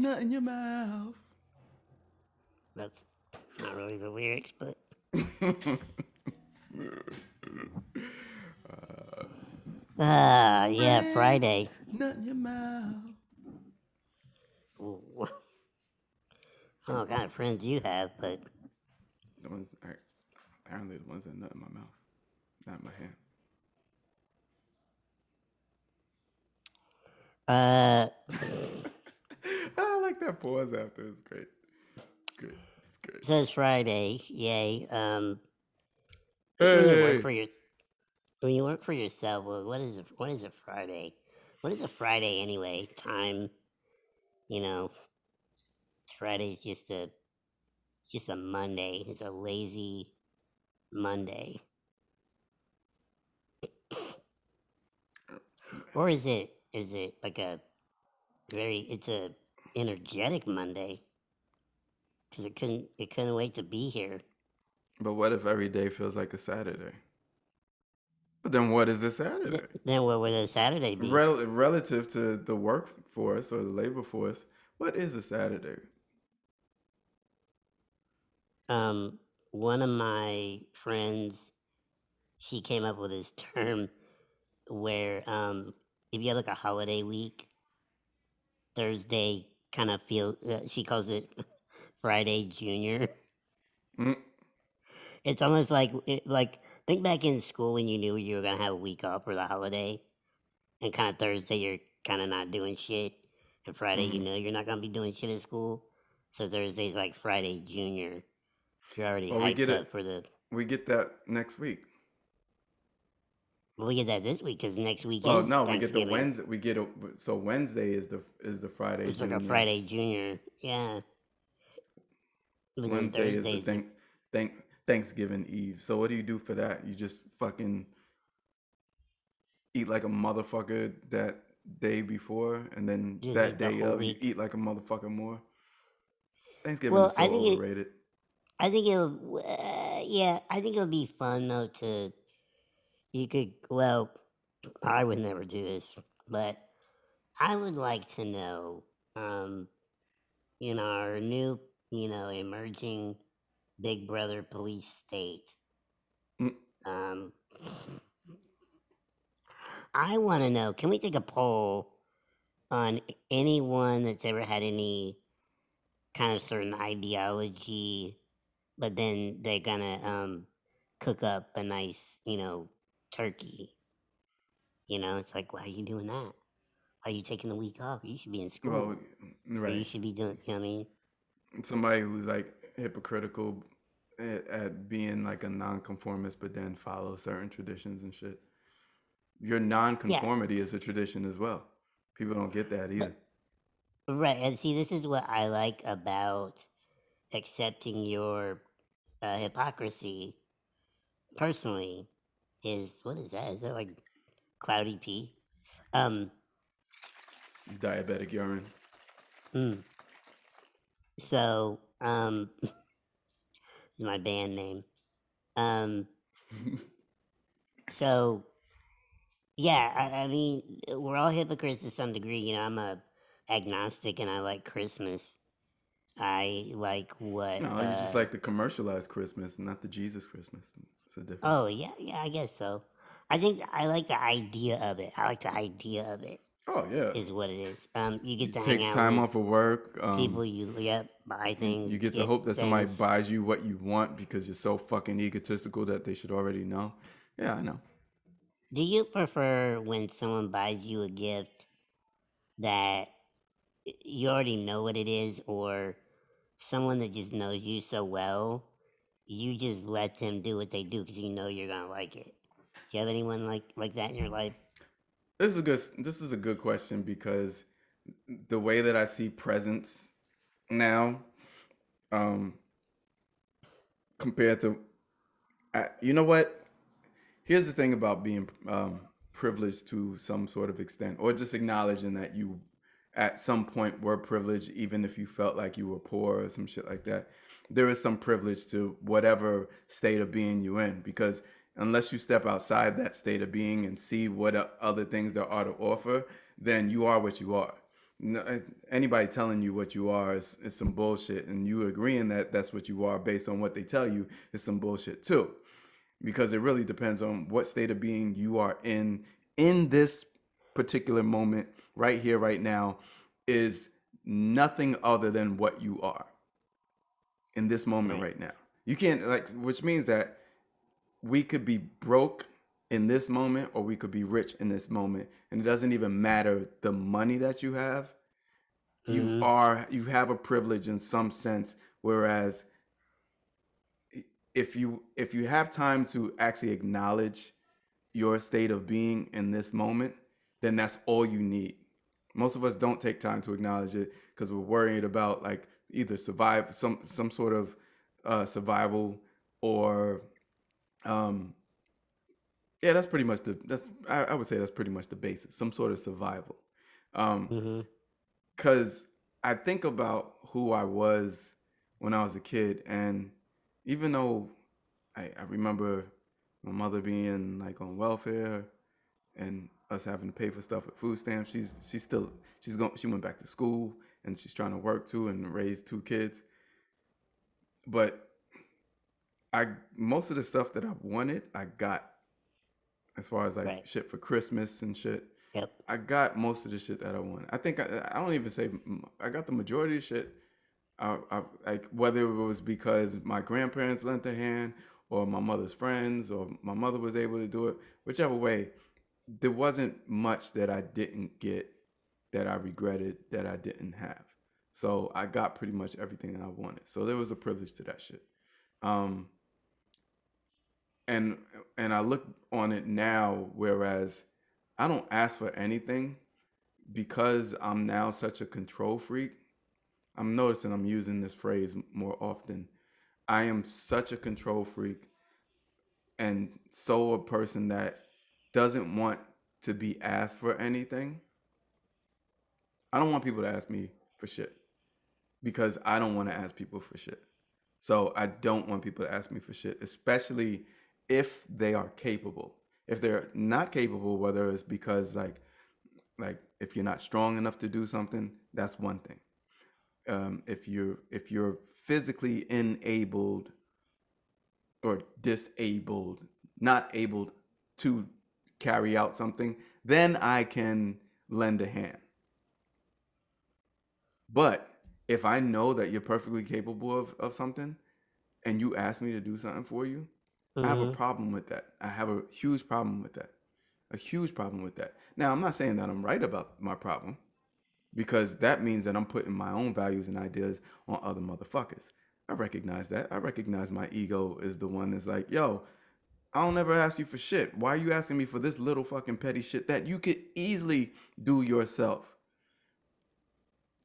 [0.00, 1.14] Nut in your mouth.
[2.74, 3.04] That's
[3.60, 4.78] not really the lyrics, but
[9.98, 11.68] ah, yeah, Friday.
[11.92, 12.94] Nut in your mouth.
[14.80, 15.02] Ooh.
[16.88, 18.40] I don't what kind of friends you have, but
[19.42, 19.68] The ones,
[20.64, 21.92] apparently the ones that nut in my mouth,
[22.66, 23.14] not in my hand.
[27.48, 28.36] uh, I
[30.20, 31.08] like that pause after.
[31.08, 31.46] It's great.
[31.96, 32.54] It's great.
[32.78, 33.24] It's great.
[33.24, 34.20] says Friday.
[34.28, 34.86] Yay.
[34.90, 35.40] Um,
[36.58, 37.46] when you work for your
[38.40, 41.14] when you work for yourself, well, what is it, what is a Friday?
[41.60, 42.88] What is a Friday anyway?
[42.96, 43.50] Time,
[44.48, 44.90] you know,
[46.18, 47.10] Friday's just a
[48.10, 49.04] just a Monday.
[49.06, 50.08] It's a lazy
[50.92, 51.60] Monday.
[55.94, 57.60] Or is it is it like a
[58.50, 59.30] very it's a
[59.76, 61.00] energetic Monday?
[62.30, 64.20] Because it couldn't it couldn't wait to be here.
[65.00, 66.92] But what if every day feels like a Saturday?
[68.42, 69.60] But then what is a Saturday?
[69.84, 71.10] Then what would a Saturday be?
[71.10, 74.44] Rel- relative to the workforce or the labor force,
[74.78, 75.80] what is a Saturday?
[78.70, 79.18] um
[79.50, 81.50] one of my friends
[82.38, 83.90] she came up with this term
[84.68, 85.74] where um
[86.12, 87.48] if you have like a holiday week
[88.76, 91.32] thursday kind of feel uh, she calls it
[92.02, 93.08] friday junior
[93.98, 94.16] Mm,
[95.24, 98.56] it's almost like it, like think back in school when you knew you were gonna
[98.56, 100.00] have a week off for the holiday
[100.80, 103.12] and kind of thursday you're kind of not doing shit
[103.66, 104.24] and friday you Mhm.
[104.24, 105.84] know you're not gonna be doing shit at school
[106.30, 108.22] so thursday's like friday junior
[108.96, 111.84] you're already Well, we hyped up for the We get that next week.
[113.86, 116.44] We get that this week because next week Oh no, we get the Wednesday.
[116.46, 116.86] We get a
[117.16, 119.06] so Wednesday is the is the Friday.
[119.06, 121.00] It's like a Friday Junior, yeah.
[122.76, 123.86] But Wednesday is the thank,
[124.32, 124.52] thank
[124.86, 125.80] Thanksgiving Eve.
[125.82, 126.86] So what do you do for that?
[126.86, 127.86] You just fucking
[129.74, 131.36] eat like a motherfucker that
[131.78, 135.40] day before, and then Just that day of you eat like a motherfucker more.
[136.64, 137.86] Thanksgiving Well, is so I think it- overrated.
[138.62, 142.12] I think it'll, uh, yeah, I think it'll be fun though to,
[143.12, 144.10] you could, well,
[144.82, 145.88] I would never do this,
[146.28, 146.56] but
[147.38, 148.84] I would like to know,
[149.16, 149.68] um,
[150.60, 151.60] in our new,
[151.90, 153.16] you know, emerging
[153.80, 155.50] Big Brother police state,
[156.40, 156.56] Mm.
[156.86, 157.32] um,
[159.94, 161.96] I want to know, can we take a poll
[162.70, 163.00] on
[163.30, 165.18] anyone that's ever had any
[166.14, 168.18] kind of certain ideology,
[168.78, 170.46] but then they're gonna um
[171.00, 172.68] cook up a nice, you know,
[173.12, 173.74] turkey.
[174.86, 176.32] You know, it's like, why are you doing that?
[177.02, 178.00] Why are you taking the week off?
[178.02, 178.96] You should be in school.
[179.48, 180.36] Well, Or you should be doing.
[180.44, 180.86] You know what I mean?
[181.62, 183.62] Somebody who's like hypocritical
[184.18, 188.40] at, at being like a nonconformist, but then follow certain traditions and shit.
[189.40, 191.62] Your nonconformity is a tradition as well.
[192.16, 193.14] People don't get that either.
[194.06, 194.36] Right.
[194.38, 196.64] And see, this is what I like about
[197.32, 198.60] accepting your
[199.22, 200.36] uh, hypocrisy.
[201.36, 202.09] Personally,
[202.64, 203.52] is what is that?
[203.52, 203.88] Is that like
[204.58, 205.30] cloudy pea?
[205.92, 206.30] Um.
[207.80, 208.66] Diabetic urine.
[209.54, 209.78] Mm.
[211.18, 212.72] So, um, is
[214.00, 214.84] my band name.
[215.56, 216.06] Um,
[217.88, 218.44] so,
[219.56, 222.38] yeah, I, I mean, we're all hypocrites to some degree.
[222.38, 223.02] You know, I'm a
[223.48, 225.36] agnostic and I like Christmas.
[226.18, 227.62] I like what.
[227.62, 230.64] No, you just uh, like the commercialized Christmas, not the Jesus Christmas.
[231.10, 231.40] It's a different.
[231.42, 232.84] Oh yeah, yeah, I guess so.
[233.28, 235.12] I think I like the idea of it.
[235.16, 236.40] I like the idea of it.
[236.68, 237.10] Oh yeah.
[237.12, 237.88] Is what it is.
[237.96, 239.98] Um, you You get to take hang out time off of work.
[240.00, 241.90] Um, people you yep buy things.
[241.90, 245.18] you get to hope that somebody buys you what you want because you're so fucking
[245.18, 246.92] egotistical that they should already know.
[247.36, 247.80] Yeah, I know.
[248.72, 251.66] Do you prefer when someone buys you a gift
[252.58, 253.08] that
[254.04, 255.96] you already know what it is, or
[256.58, 258.69] someone that just knows you so well,
[259.34, 262.34] you just let them do what they do because you know you're gonna like it?
[262.90, 264.54] Do you have anyone like like that in your life?
[265.38, 265.80] This is a good.
[265.98, 267.64] This is a good question because
[268.48, 270.08] the way that I see presents
[270.68, 271.20] now,
[272.12, 272.54] um,
[274.18, 274.78] compared to,
[275.74, 276.64] I, you know what?
[277.44, 279.00] Here's the thing about being um,
[279.32, 282.60] privileged to some sort of extent, or just acknowledging that you,
[283.14, 286.66] at some point, were privileged, even if you felt like you were poor or some
[286.66, 287.28] shit like that.
[287.70, 291.42] There is some privilege to whatever state of being you in, because
[291.76, 295.64] unless you step outside that state of being and see what other things there are
[295.64, 296.26] to offer,
[296.58, 297.74] then you are what you are.
[298.22, 298.58] eh,
[298.90, 302.72] anybody telling you what you are is, is some bullshit, and you agreeing that that's
[302.72, 305.52] what you are based on what they tell you is some bullshit too,
[306.22, 309.24] because it really depends on what state of being you are in
[309.56, 310.24] in this
[310.74, 312.98] particular moment, right here, right now,
[313.46, 313.90] is
[314.24, 316.26] nothing other than what you are
[317.54, 318.28] in this moment Right.
[318.30, 318.52] right now.
[318.86, 320.38] You can't like, which means that
[321.22, 322.46] we could be broke
[322.90, 326.20] in this moment or we could be rich in this moment and it doesn't even
[326.20, 328.12] matter the money that you have
[329.06, 329.42] you Mhm.
[329.42, 332.64] are you have a privilege in some sense whereas
[334.54, 337.54] if you if you have time to actually acknowledge
[338.12, 340.14] your state of being in this moment
[340.62, 341.76] then that's all you need
[342.34, 346.16] most of us don't take time to acknowledge it because we're worried about like either
[346.16, 347.76] survive some some sort of
[348.24, 349.20] uh, survival
[349.62, 350.22] or
[351.04, 351.54] um
[352.82, 355.56] yeah that's pretty much the that's I, I would say that's pretty much the basis
[355.56, 356.56] some sort of survival
[357.14, 357.86] um Mhm.
[358.56, 359.06] because
[359.42, 361.54] I think about who I was
[361.98, 363.30] when I was a kid, and
[363.84, 364.50] even though
[365.16, 366.06] I, I remember
[366.62, 368.66] my mother being like on welfare
[369.36, 372.92] and us having to pay for stuff with food stamps, she's she's still she's going
[372.96, 376.42] she went back to school and she's trying to work too and raise two kids.
[377.86, 378.28] But
[379.52, 382.10] I most of the stuff that I wanted, I got
[383.18, 383.88] as far as like Right.
[383.88, 385.24] shit for Christmas and shit.
[385.54, 385.72] Yep.
[385.88, 387.48] I got most of the shit that I wanted.
[387.50, 388.70] I think I, I don't even say
[389.20, 390.34] I got the majority of shit.
[390.98, 394.74] I, I, like whether it was because my grandparents lent a hand,
[395.08, 397.76] or my mother's friends, or my mother was able to do it.
[398.04, 398.68] Whichever way,
[399.40, 401.68] there wasn't much that I didn't get
[402.32, 404.24] that I regretted that I didn't have.
[404.72, 406.88] So I got pretty much everything that I wanted.
[406.88, 408.22] So there was a privilege to that shit.
[408.82, 409.28] Um,
[411.08, 411.38] and
[411.76, 414.24] and I look on it now, whereas
[414.78, 416.16] I don't ask for anything
[416.92, 419.32] because I'm now such a control freak.
[420.16, 422.68] I'm noticing I'm using this phrase more often.
[423.28, 425.10] I am such a control freak
[426.18, 428.00] and so a person that
[428.52, 429.18] doesn't want
[429.62, 431.20] to be asked for anything.
[432.92, 434.56] I don't want people to ask me for shit
[435.42, 437.22] because I don't want to ask people for shit.
[437.80, 440.64] So I don't want people to ask me for shit, especially
[441.08, 442.56] if they are capable.
[442.86, 445.40] If they're not capable, whether it's because like
[446.18, 449.18] like if you're not strong enough to do something, that's one thing.
[450.08, 453.52] Um, if you're if you're physically enabled
[454.82, 456.24] or disabled,
[456.58, 457.30] not able
[457.78, 458.06] to
[458.58, 460.98] carry out something, then I can
[461.30, 461.98] lend a hand.
[464.32, 464.68] But
[465.08, 467.76] if I know that you're perfectly capable of, of something
[468.44, 470.06] and you ask me to do something for you,
[470.56, 470.92] I have a Mhm.
[470.92, 471.74] problem with that.
[471.80, 473.32] I have a huge problem with that.
[473.92, 474.94] A huge problem with that.
[475.16, 477.18] Now, I'm not saying that I'm right about my problem
[477.94, 481.90] because that means that I'm putting my own values and ideas on other motherfuckers.
[482.28, 483.08] I recognize that.
[483.10, 485.64] I recognize my ego is the one that's like, yo,
[486.32, 487.56] I don't ever ask you for shit.
[487.58, 490.92] Why are you asking me for this little fucking petty shit that you could easily
[491.20, 492.14] do yourself?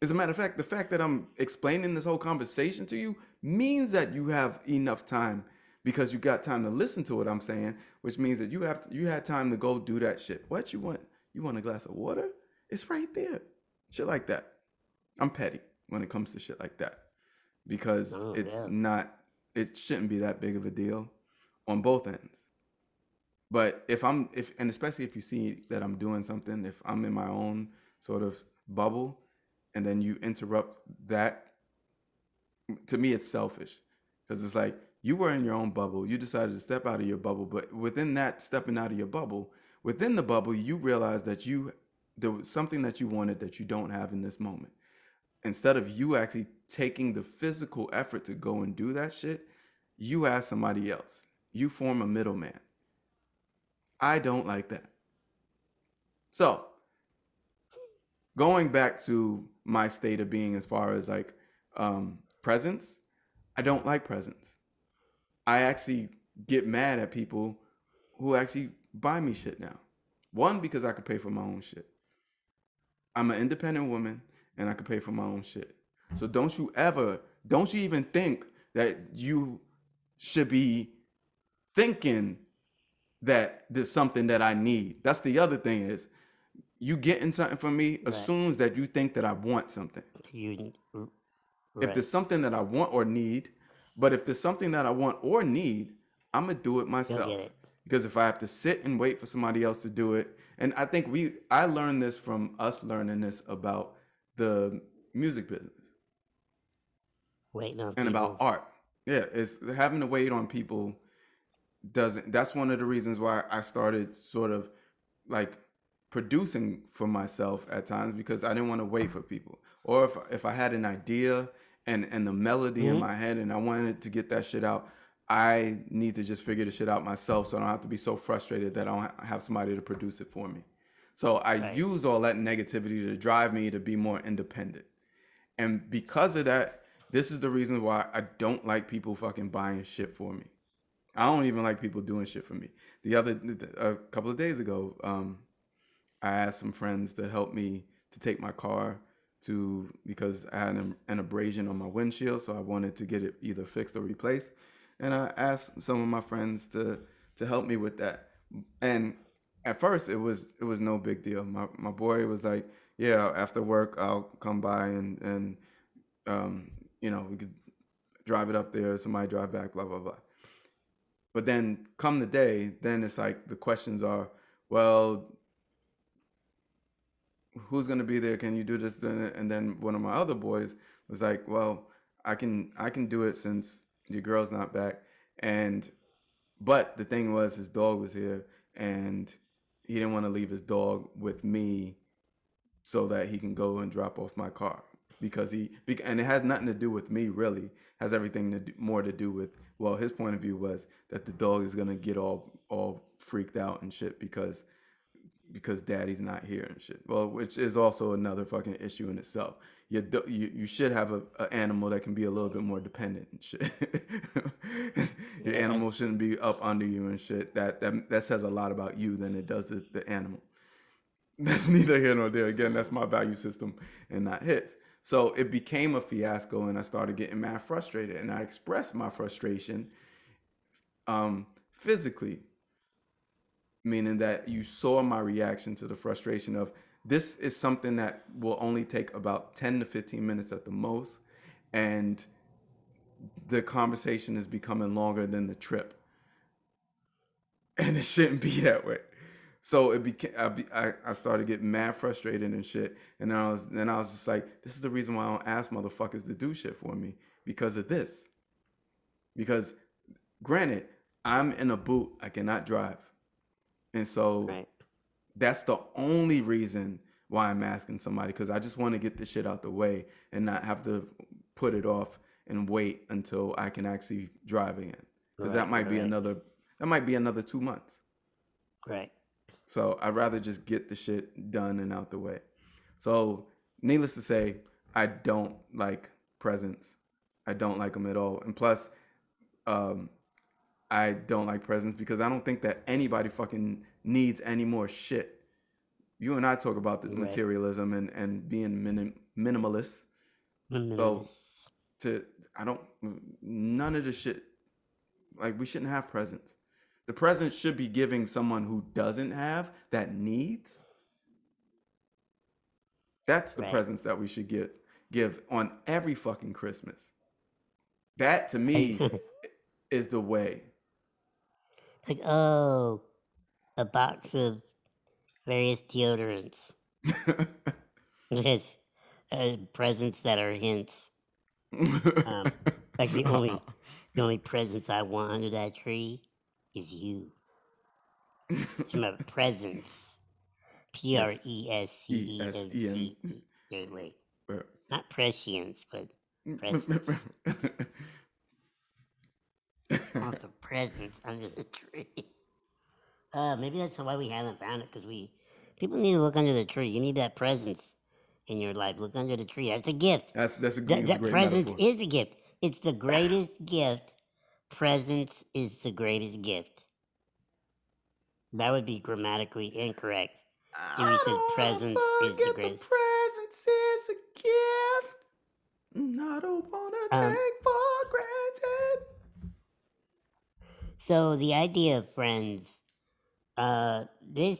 [0.06, 3.16] As a matter of fact, the fact that I'm explaining this whole conversation to you
[3.42, 5.44] means that you have enough time
[5.84, 8.86] because you got time to listen to what I'm saying, which means that you have
[8.92, 10.46] you had time to go do that shit.
[10.48, 11.00] What you want?
[11.34, 12.30] You want a glass of water?
[12.70, 13.42] It's right there.
[13.90, 14.46] Shit like that.
[15.20, 17.00] I'm petty when it comes to shit like that
[17.66, 18.68] because Oh, it's yeah.
[18.70, 19.12] not
[19.56, 21.10] it shouldn't be that big of a deal
[21.68, 22.44] on both ends.
[23.50, 27.06] But if I'm if and especially if you see that I'm doing something, if I'm
[27.06, 27.70] in my own
[28.02, 28.38] sort of
[28.68, 29.22] bubble
[29.76, 31.48] and then you interrupt that
[32.88, 33.72] to me it's selfish.
[34.28, 36.08] Because it's like you were in your own bubble.
[36.08, 39.08] You decided to step out of your bubble but within that stepping out of your
[39.08, 39.52] bubble
[39.84, 41.74] within the bubble you realize that you
[42.18, 44.72] there was something that you wanted that you don't have in this moment.
[45.44, 49.42] Instead of you actually taking the physical effort to go and do that shit
[49.98, 51.22] you ask somebody else.
[51.54, 52.60] You form a middleman.
[54.00, 54.86] I don't like that.
[56.32, 56.66] So
[58.38, 61.34] going back to my state of being as far as like
[61.76, 62.98] um presents
[63.58, 64.52] i don't like presents.
[65.48, 66.10] I actually
[66.46, 67.58] get mad at people
[68.20, 69.80] who actually buy me shit now.
[70.32, 71.86] One because i could pay for my own shit.
[73.16, 74.22] I'm an independent woman
[74.58, 75.76] and i could pay for my own shit.
[76.16, 79.60] So don't you ever don't you even think that you
[80.18, 80.90] should be
[81.76, 82.38] thinking
[83.22, 84.98] that there's something that i need.
[85.04, 86.08] That's the other thing is
[86.80, 88.08] you getting something from me Right.
[88.08, 90.74] assumes that you think that i want something You.
[90.94, 91.08] r-
[91.82, 93.50] if there's something that I want or need,
[93.98, 95.94] but if there's something that I want or need,
[96.34, 97.30] I'm gonna do it myself.
[97.30, 97.52] it.
[97.84, 100.74] Because if I have to sit and wait for somebody else to do it, and
[100.76, 103.96] I think we I learned this from us learning this about
[104.38, 104.82] the
[105.14, 105.72] music business
[107.54, 108.64] Waiting on and about art.
[109.06, 110.94] Yeah, it's having to wait on people
[111.92, 114.70] doesn't that's one of the reasons why I started sort of
[115.28, 115.58] like
[116.16, 119.60] producing for myself at times because I didn't want to wait for people.
[119.84, 121.50] Or if if I had an idea
[121.86, 124.64] and and the melody in hmm my head and I wanted to get that shit
[124.64, 124.88] out,
[125.28, 127.98] I need to just figure the shit out myself so I don't have to be
[127.98, 130.62] so frustrated that I don't have somebody to produce it for me.
[131.16, 131.78] So I Right.
[131.86, 134.86] use all that negativity to drive me to be more independent.
[135.58, 136.68] And because of that,
[137.12, 140.46] this is the reason why I don't like people fucking buying shit for me.
[141.16, 142.70] I don't even like people doing shit for me.
[143.04, 143.34] The other,
[143.78, 145.40] a couple of days ago, um,
[146.26, 149.00] I asked some friends to help me to take my car
[149.44, 153.24] to because I had an, an abrasion on my windshield, so I wanted to get
[153.24, 154.50] it either fixed or replaced.
[155.00, 157.00] And I asked some of my friends to
[157.38, 158.30] to help me with that.
[158.82, 159.14] And
[159.66, 161.44] at first, it was it was no big deal.
[161.44, 162.66] My my boy was like,
[162.98, 165.58] "Yeah, after work, I'll come by and and
[166.26, 167.54] um, you know we could
[168.26, 168.98] drive it up there.
[168.98, 170.20] Somebody drive back, blah blah blah."
[171.36, 174.30] But then come the day, then it's like the questions are,
[174.70, 175.35] well,
[177.58, 178.38] who's gonna be there?
[178.38, 178.98] Can you do this?
[178.98, 180.76] And then one of my other boys
[181.10, 181.88] was like, well,
[182.24, 185.02] I can I can do it since your girl's not back.
[185.40, 185.90] And
[186.62, 188.46] but the thing was, his dog was here,
[188.76, 189.34] and
[189.84, 191.98] he didn't want to leave his dog with me,
[192.82, 194.84] so that he can go and drop off my car
[195.22, 195.72] because he
[196.04, 197.70] and it has nothing to do with me really.
[198.02, 201.26] Has everything to do, more to do with well, his point of view was that
[201.26, 204.66] the dog is gonna get all all freaked out and shit because
[205.52, 207.02] because daddy's not here and shit.
[207.08, 209.56] Well, which is also another fucking issue in itself.
[209.90, 212.80] You you, you should have a, a animal that can be a little bit more
[212.80, 213.72] dependent and shit.
[215.44, 217.56] Your Yeah, animal shouldn't be up under you and shit.
[217.56, 220.42] That that that says a lot about you than it does the, the animal.
[221.40, 222.48] That's neither here nor there.
[222.48, 223.76] Again, that's my value system
[224.10, 224.78] and not his.
[225.04, 229.10] So it became a fiasco, and I started getting mad frustrated, and I expressed my
[229.10, 229.88] frustration
[231.08, 232.42] um, physically
[233.86, 236.72] meaning that you saw my reaction to the frustration of
[237.06, 241.20] this is something that will only take about 10 to 15 minutes at the most.
[241.72, 242.26] And
[243.48, 246.02] the conversation is becoming longer than the trip.
[247.78, 248.98] And it shouldn't be that way.
[249.62, 252.98] So it became I, be, I, I started getting mad frustrated and shit.
[253.20, 255.48] And i was then i was just like this is the reason why i don't
[255.48, 257.16] ask motherfuckers to do shit for me
[257.46, 258.28] because of this.
[259.36, 259.74] Because
[260.44, 260.86] granted
[261.26, 262.98] i'm in a boot i cannot drive
[263.96, 264.68] and so right.
[265.36, 267.00] that's the only reason
[267.30, 270.06] why I'm asking somebody because I just want to get this shit out the way
[270.32, 271.08] and not have to
[271.56, 275.06] put it off and wait until I can actually drive again.
[275.36, 275.70] Because that Right.
[275.70, 276.38] might be another
[276.80, 277.98] that might be another two months.
[278.86, 279.12] Right.
[279.66, 282.40] So I'd rather just get the shit done and out the way.
[283.00, 283.48] So
[283.82, 284.58] needless to say,
[284.94, 286.98] I don't like presents.
[287.48, 288.42] I don't like them at all.
[288.42, 288.90] And plus,
[289.68, 290.10] um,
[290.92, 295.42] I don't like presents because I don't think that anybody fucking needs any more shit.
[296.20, 297.18] You and I talk about the Right.
[297.20, 300.04] materialism and, and being minim- minimalist.
[300.72, 301.28] So
[302.02, 302.24] to
[302.56, 302.82] I don't
[303.42, 304.44] none of the shit
[305.38, 306.54] like we shouldn't have presents.
[307.08, 310.86] The present should be giving someone who doesn't have that needs.
[313.28, 313.72] That's the Right.
[313.72, 314.72] presents that we should give
[315.12, 317.10] give on every fucking Christmas.
[318.18, 319.00] That to me
[319.92, 320.64] is the way.
[322.08, 323.02] Like, oh,
[323.78, 324.62] a box of
[325.46, 326.72] various deodorants.
[328.32, 328.78] Yes.
[329.32, 331.10] Uh, presents that are hints.
[332.26, 332.52] Um,
[332.98, 333.62] like the only
[334.14, 336.22] the only presents I want under that tree
[336.76, 337.28] is you.
[338.50, 340.16] It's my presents.
[340.94, 343.18] P R E S C E N C.
[343.72, 344.16] Wait, wait.
[344.90, 346.08] Not prescience, but
[346.58, 347.10] Presents.
[350.16, 352.08] Of presents under the tree.
[353.34, 355.30] Uh, maybe that's why we haven't found it because we
[355.78, 356.88] people need to look under the tree.
[356.88, 357.96] You need that presence
[358.48, 358.96] in your life.
[358.98, 359.70] Look under the tree.
[359.70, 360.34] That's a gift.
[360.34, 361.90] That's that's a, That, great, it's a that great presence metaphor.
[361.90, 362.38] is a gift.
[362.62, 364.16] It's the greatest gift.
[364.70, 366.86] Presence is the greatest gift.
[368.54, 370.42] That would be grammatically incorrect.
[370.74, 372.90] I you said presence is the greatest.
[372.90, 375.26] presence is a gift.
[376.42, 378.45] don't wanna Um, take for granted.
[381.06, 382.82] So the idea of friends,
[383.58, 384.60] uh, this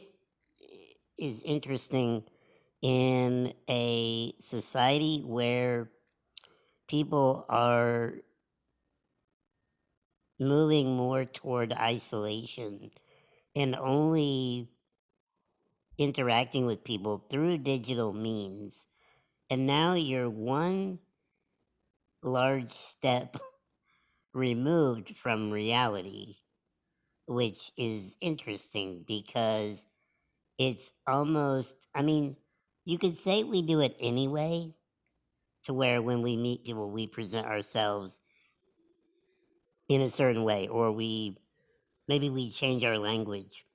[1.18, 2.22] is interesting
[2.82, 5.90] in a society where
[6.86, 8.12] people are
[10.38, 12.92] moving more toward isolation
[13.56, 14.68] and only
[15.98, 18.86] interacting with people through digital means.
[19.50, 21.00] And now you're one
[22.22, 23.36] large step
[24.36, 26.36] removed from reality,
[27.26, 29.84] which is interesting because
[30.58, 32.36] it's almost, I mean,
[32.84, 34.74] you could say we do it anyway,
[35.64, 38.20] to where when we meet people, we present ourselves
[39.88, 41.36] in a certain way, or we
[42.08, 43.66] maybe we change our language,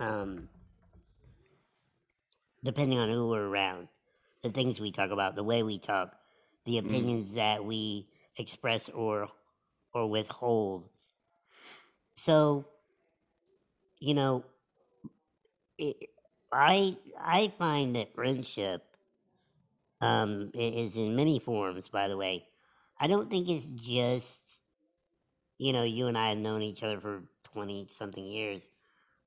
[0.00, 0.48] um,
[2.64, 3.88] depending on who we're around,
[4.42, 6.16] the things we talk about, the way we talk,
[6.64, 6.84] the Mm.
[6.86, 9.28] opinions that we express or
[9.94, 10.88] or withhold.
[12.16, 12.66] So,
[13.98, 14.44] you know,
[15.78, 15.96] it,
[16.52, 18.82] I I find that friendship
[20.00, 21.88] um, is in many forms.
[21.88, 22.46] By the way,
[22.98, 24.58] I don't think it's just
[25.58, 27.22] you know you and I have known each other for
[27.52, 28.70] twenty something years,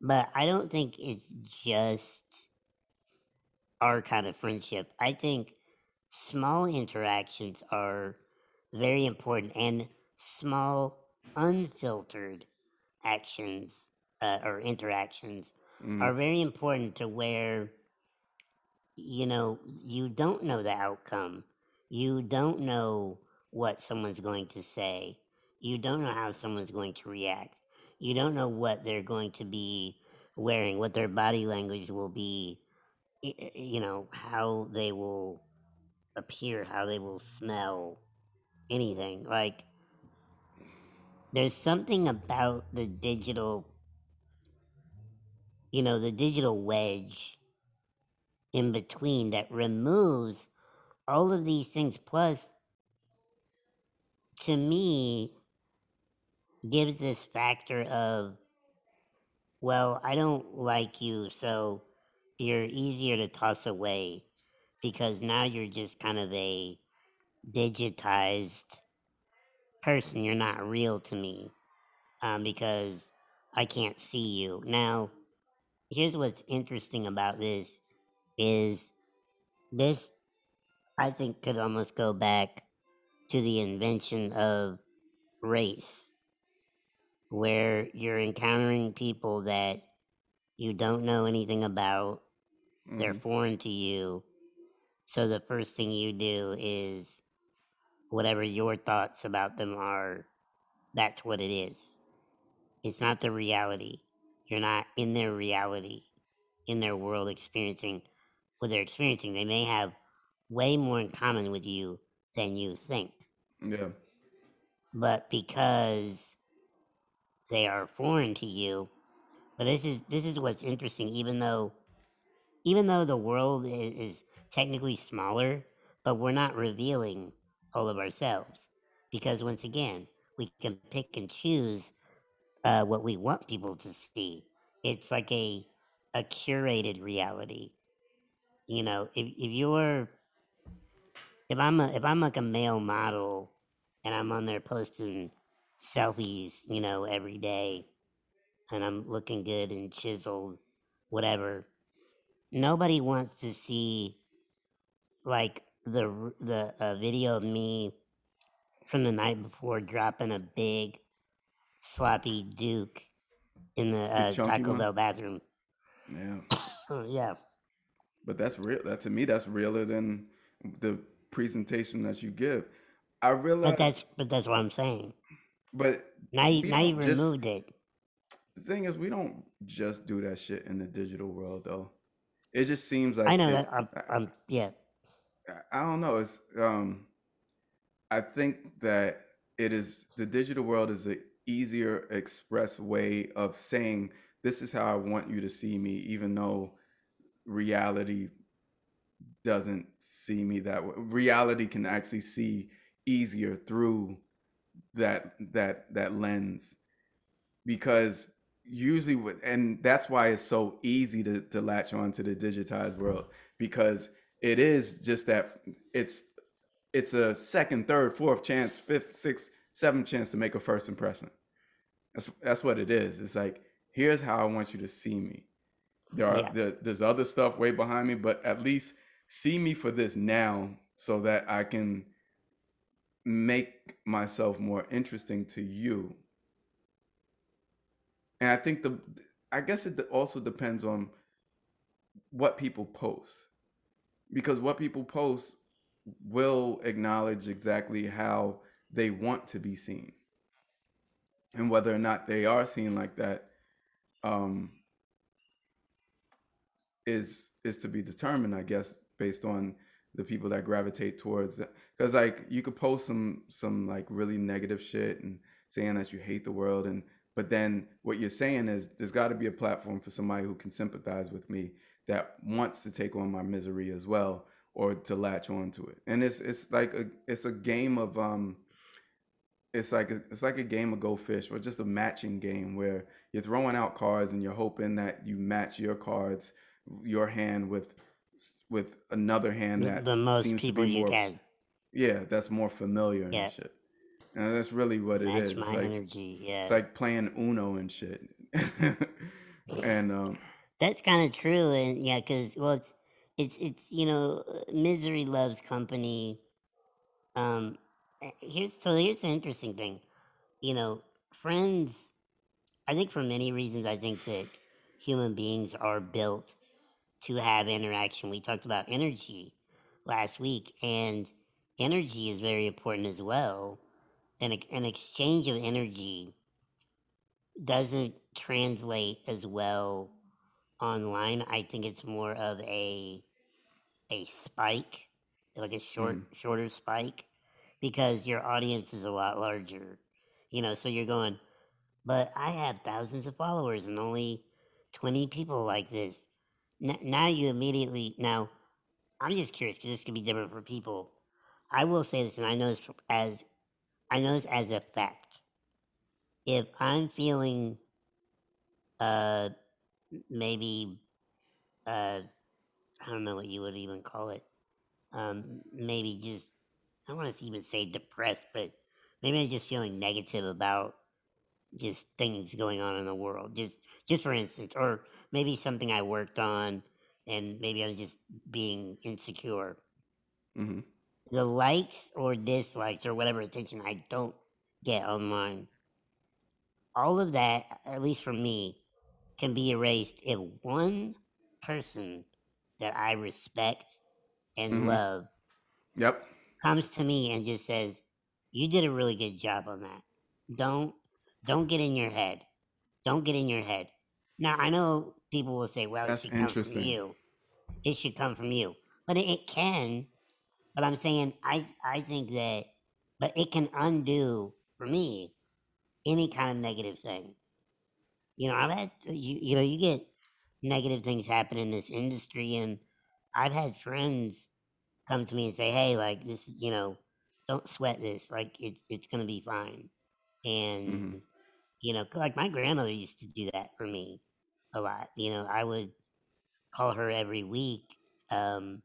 [0.02, 1.28] but I don't think it's
[1.64, 2.48] just
[3.82, 4.92] our kind of friendship.
[5.00, 5.54] I think
[6.12, 8.16] small interactions are
[8.76, 11.00] very important, and small
[11.36, 12.46] unfiltered
[13.04, 13.88] actions
[14.22, 15.54] uh, or interactions
[15.84, 16.02] Mm.
[16.02, 17.72] are very important to where
[18.96, 21.44] you know you don't know the outcome.
[21.90, 23.20] You don't know
[23.52, 25.18] what someone's going to say.
[25.60, 27.56] You don't know how someone's going to react.
[28.00, 29.98] You don't know what they're going to be
[30.36, 32.60] wearing what their body language will be
[33.22, 35.44] you know how they will
[36.16, 38.00] appear how they will smell
[38.70, 39.64] anything like
[41.34, 43.68] there's something about the digital
[45.72, 47.38] you know the digital wedge
[48.54, 50.48] in between that removes
[51.08, 52.52] all of these things plus
[54.40, 55.32] to me
[56.70, 58.38] gives this factor of
[59.62, 61.82] well i don't like you so
[62.38, 64.24] you're easier to toss away
[64.82, 66.78] because now you're just kind of a
[67.52, 68.80] digitized
[69.82, 71.52] person you're not real to me
[72.22, 73.12] um, because
[73.56, 74.62] i can't see you.
[74.66, 75.12] Now
[75.90, 77.80] here's what's interesting about this
[78.38, 78.92] is
[79.72, 80.10] this
[80.98, 82.64] i think could almost go back
[83.30, 84.80] to the invention of
[85.42, 86.12] race
[87.30, 89.82] where you're encountering people that
[90.58, 92.24] you don't know anything about.
[92.98, 93.22] They're Mhm.
[93.22, 94.24] foreign to you.
[95.08, 97.24] So the first thing you do is
[98.16, 100.26] whatever your thoughts about them are
[100.96, 101.94] that's what it is.
[102.84, 104.00] It's not the reality.
[104.46, 106.04] You're not in their reality
[106.68, 108.02] in their world experiencing
[108.60, 109.34] what they're experiencing.
[109.34, 109.94] They may have
[110.50, 112.00] way more in common with you
[112.36, 113.12] than you think.
[113.66, 113.90] Yeah.
[114.94, 116.36] but because
[117.50, 118.90] they are foreign to you
[119.58, 121.74] but this is this is what's interesting even though
[122.66, 125.66] even though the world is, is technically smaller
[126.04, 127.32] but we're not revealing
[127.76, 128.70] all of ourselves.
[129.12, 130.08] Because once again
[130.38, 131.94] we can pick and choose
[132.64, 134.46] uh, what we want people to see.
[134.84, 135.66] It's like a
[136.14, 137.72] a curated reality.
[138.68, 140.10] You know if, if you're
[141.50, 143.52] if i'm a, if i'm like a male model
[144.04, 145.32] and i'm on there posting
[145.84, 147.86] selfies you know every day
[148.72, 150.58] and i'm looking good and chiseled
[151.10, 151.68] whatever
[152.52, 154.18] nobody wants to see
[155.26, 157.92] like the the uh, video of me
[158.86, 161.00] from the night before dropping a big
[161.82, 163.02] sloppy duke
[163.76, 164.78] in the uh, Taco one.
[164.80, 165.42] Bell bathroom.
[166.12, 166.38] Yeah.
[166.88, 167.34] Oh, yeah,
[168.28, 168.78] But that's real.
[168.86, 170.28] That to me, that's realer than
[170.82, 171.00] the
[171.32, 172.66] presentation that you give.
[173.24, 173.72] I realize.
[173.72, 175.14] but that's but that's what I'm saying.
[175.74, 177.08] but Now you now you just.
[177.08, 177.74] removed it.
[178.56, 181.90] The thing is, we don't just do that shit in the digital world, though.
[182.54, 183.52] It just seems I like know it.
[183.54, 183.74] that.
[183.74, 184.70] I'm, I'm yeah.
[185.72, 186.18] I don't know.
[186.18, 187.08] It's um.
[188.12, 189.22] I think that
[189.58, 194.12] it is the digital world is a easier express way of saying
[194.44, 196.74] this is how I want you to see me, even though
[197.46, 198.30] reality
[199.44, 200.94] doesn't see me that way.
[200.98, 202.70] Reality can actually see
[203.06, 204.18] easier through
[204.94, 206.76] that that that lens
[207.66, 208.28] because
[208.64, 213.26] usually and that's why it's so easy to, to latch on to the digitized world
[213.58, 214.10] because
[214.42, 215.62] it is just that
[215.94, 216.24] it's
[216.94, 221.30] it's a second third fourth chance fifth sixth seventh chance to make a first impression.
[222.14, 223.20] That's that's what it is.
[223.20, 225.44] It's like here's how i want you to see me.
[226.14, 226.52] There are Yeah.
[226.54, 228.94] there, there's other stuff way behind me but at least
[229.28, 232.06] see me for this now so that i can
[233.26, 236.16] make myself more interesting to you.
[238.42, 239.00] And i think the
[239.52, 241.10] i guess it also depends on
[242.32, 243.34] what people post
[244.36, 245.56] because what people post
[246.28, 248.60] will acknowledge exactly how
[248.92, 250.12] they want to be seen.
[251.56, 253.46] And whether or not they are seen like that
[254.24, 254.72] um,
[257.06, 259.74] is is to be determined i guess based on
[260.16, 261.72] the people that gravitate towards it.
[261.98, 266.20] Because like you could post some some like really negative shit and saying that you
[266.20, 267.04] hate the world and
[267.36, 270.56] but then what you're saying is there's got to be a platform for somebody who
[270.56, 271.72] can sympathize with me
[272.08, 276.24] that wants to take on my misery as well or to latch onto it and
[276.24, 278.58] it's it's like a it's a game of um
[279.74, 282.76] it's like a, it's like a game of go fish or just a matching game
[282.76, 286.54] where you're throwing out cards and you're hoping that you match your cards
[287.04, 287.94] your hand with
[288.70, 291.40] with another hand that the most seems to people be you more can.
[291.94, 293.46] yeah that's more familiar Yeah.
[293.46, 293.72] and shit
[294.36, 296.40] and that's really what it Match is it's my like energy.
[296.42, 296.62] Yeah.
[296.64, 298.22] it's like playing uno and shit
[299.84, 300.38] and um
[300.80, 302.94] That's kind of true, and yeah, because well, it's
[303.38, 306.40] it's it's you know, uh, misery loves company.
[307.36, 307.78] Um,
[308.24, 310.00] uh, here's so here's the interesting thing,
[310.62, 312.10] you know, friends.
[312.88, 314.48] I think for many reasons, I think that
[315.00, 316.56] human beings are built
[317.26, 318.30] to have interaction.
[318.32, 319.54] We talked about energy
[320.06, 321.30] last week, and
[321.80, 323.80] energy is very important as well.
[324.42, 326.36] An ex- an exchange of energy
[327.64, 330.10] doesn't translate as well
[330.82, 331.44] online.
[331.50, 333.24] I think it's more of a
[334.12, 335.10] a spike,
[335.56, 337.26] like a short mm, shorter spike,
[337.82, 340.00] because your audience is a lot larger.
[340.52, 341.40] You know, so you're going,
[342.06, 344.44] but I have thousands of followers and only
[344.94, 346.26] twenty people like this.
[346.84, 348.50] N- now you immediately now.
[349.22, 351.12] I'm just curious because this could be different for people.
[351.72, 353.44] I will say this, and I know this as
[354.12, 355.42] I know this as a fact.
[356.46, 357.78] If I'm feeling
[359.00, 359.50] uh
[360.30, 361.00] maybe
[361.88, 362.22] uh
[363.02, 364.44] I don't know what you would even call it.
[365.14, 366.50] Um maybe just
[367.08, 368.72] I don't want to even say depressed, but
[369.24, 370.96] maybe I'm just feeling negative about
[371.78, 373.56] just things going on in the world.
[373.56, 375.02] Just just for instance, or
[375.32, 376.84] maybe something I worked on
[377.28, 378.18] and maybe I'm just
[378.50, 379.78] being insecure.
[380.56, 380.82] hmm
[381.32, 384.36] The likes or dislikes or whatever attention I don't
[384.84, 385.68] get online,
[386.96, 388.82] all of that, at least for me,
[389.38, 391.16] can be erased if one
[391.62, 392.26] person
[392.80, 393.98] that I respect
[394.58, 395.28] and hmm love
[395.96, 396.26] yep
[396.62, 398.04] comes to me and just says,
[398.52, 400.04] "You did a really good job on that."
[400.54, 400.96] Don't
[401.46, 402.46] don't get in your head.
[403.06, 403.92] Don't get in your head.
[404.40, 407.16] Now I know people will say, "Well, it that's should come from interesting you.
[407.86, 408.76] It should come from you,"
[409.08, 410.08] but it, it can.
[410.76, 412.68] But I'm saying I I think that,
[413.20, 415.36] but it can undo for me
[416.06, 417.36] any kind of negative thing.
[418.38, 420.08] You know, I've had you you know you get
[420.64, 422.80] negative things happen in this industry, and
[423.36, 424.50] I've had friends
[425.08, 426.98] come to me and say, "Hey, like this, you know,
[427.48, 428.32] don't sweat this.
[428.32, 429.90] Like it's it's gonna be fine."
[430.86, 431.06] hmm And
[431.82, 434.22] you know, like my grandmother used to do that for me
[434.74, 435.10] a lot.
[435.18, 435.92] You know, I would
[436.74, 437.98] call her every week,
[438.32, 438.84] um,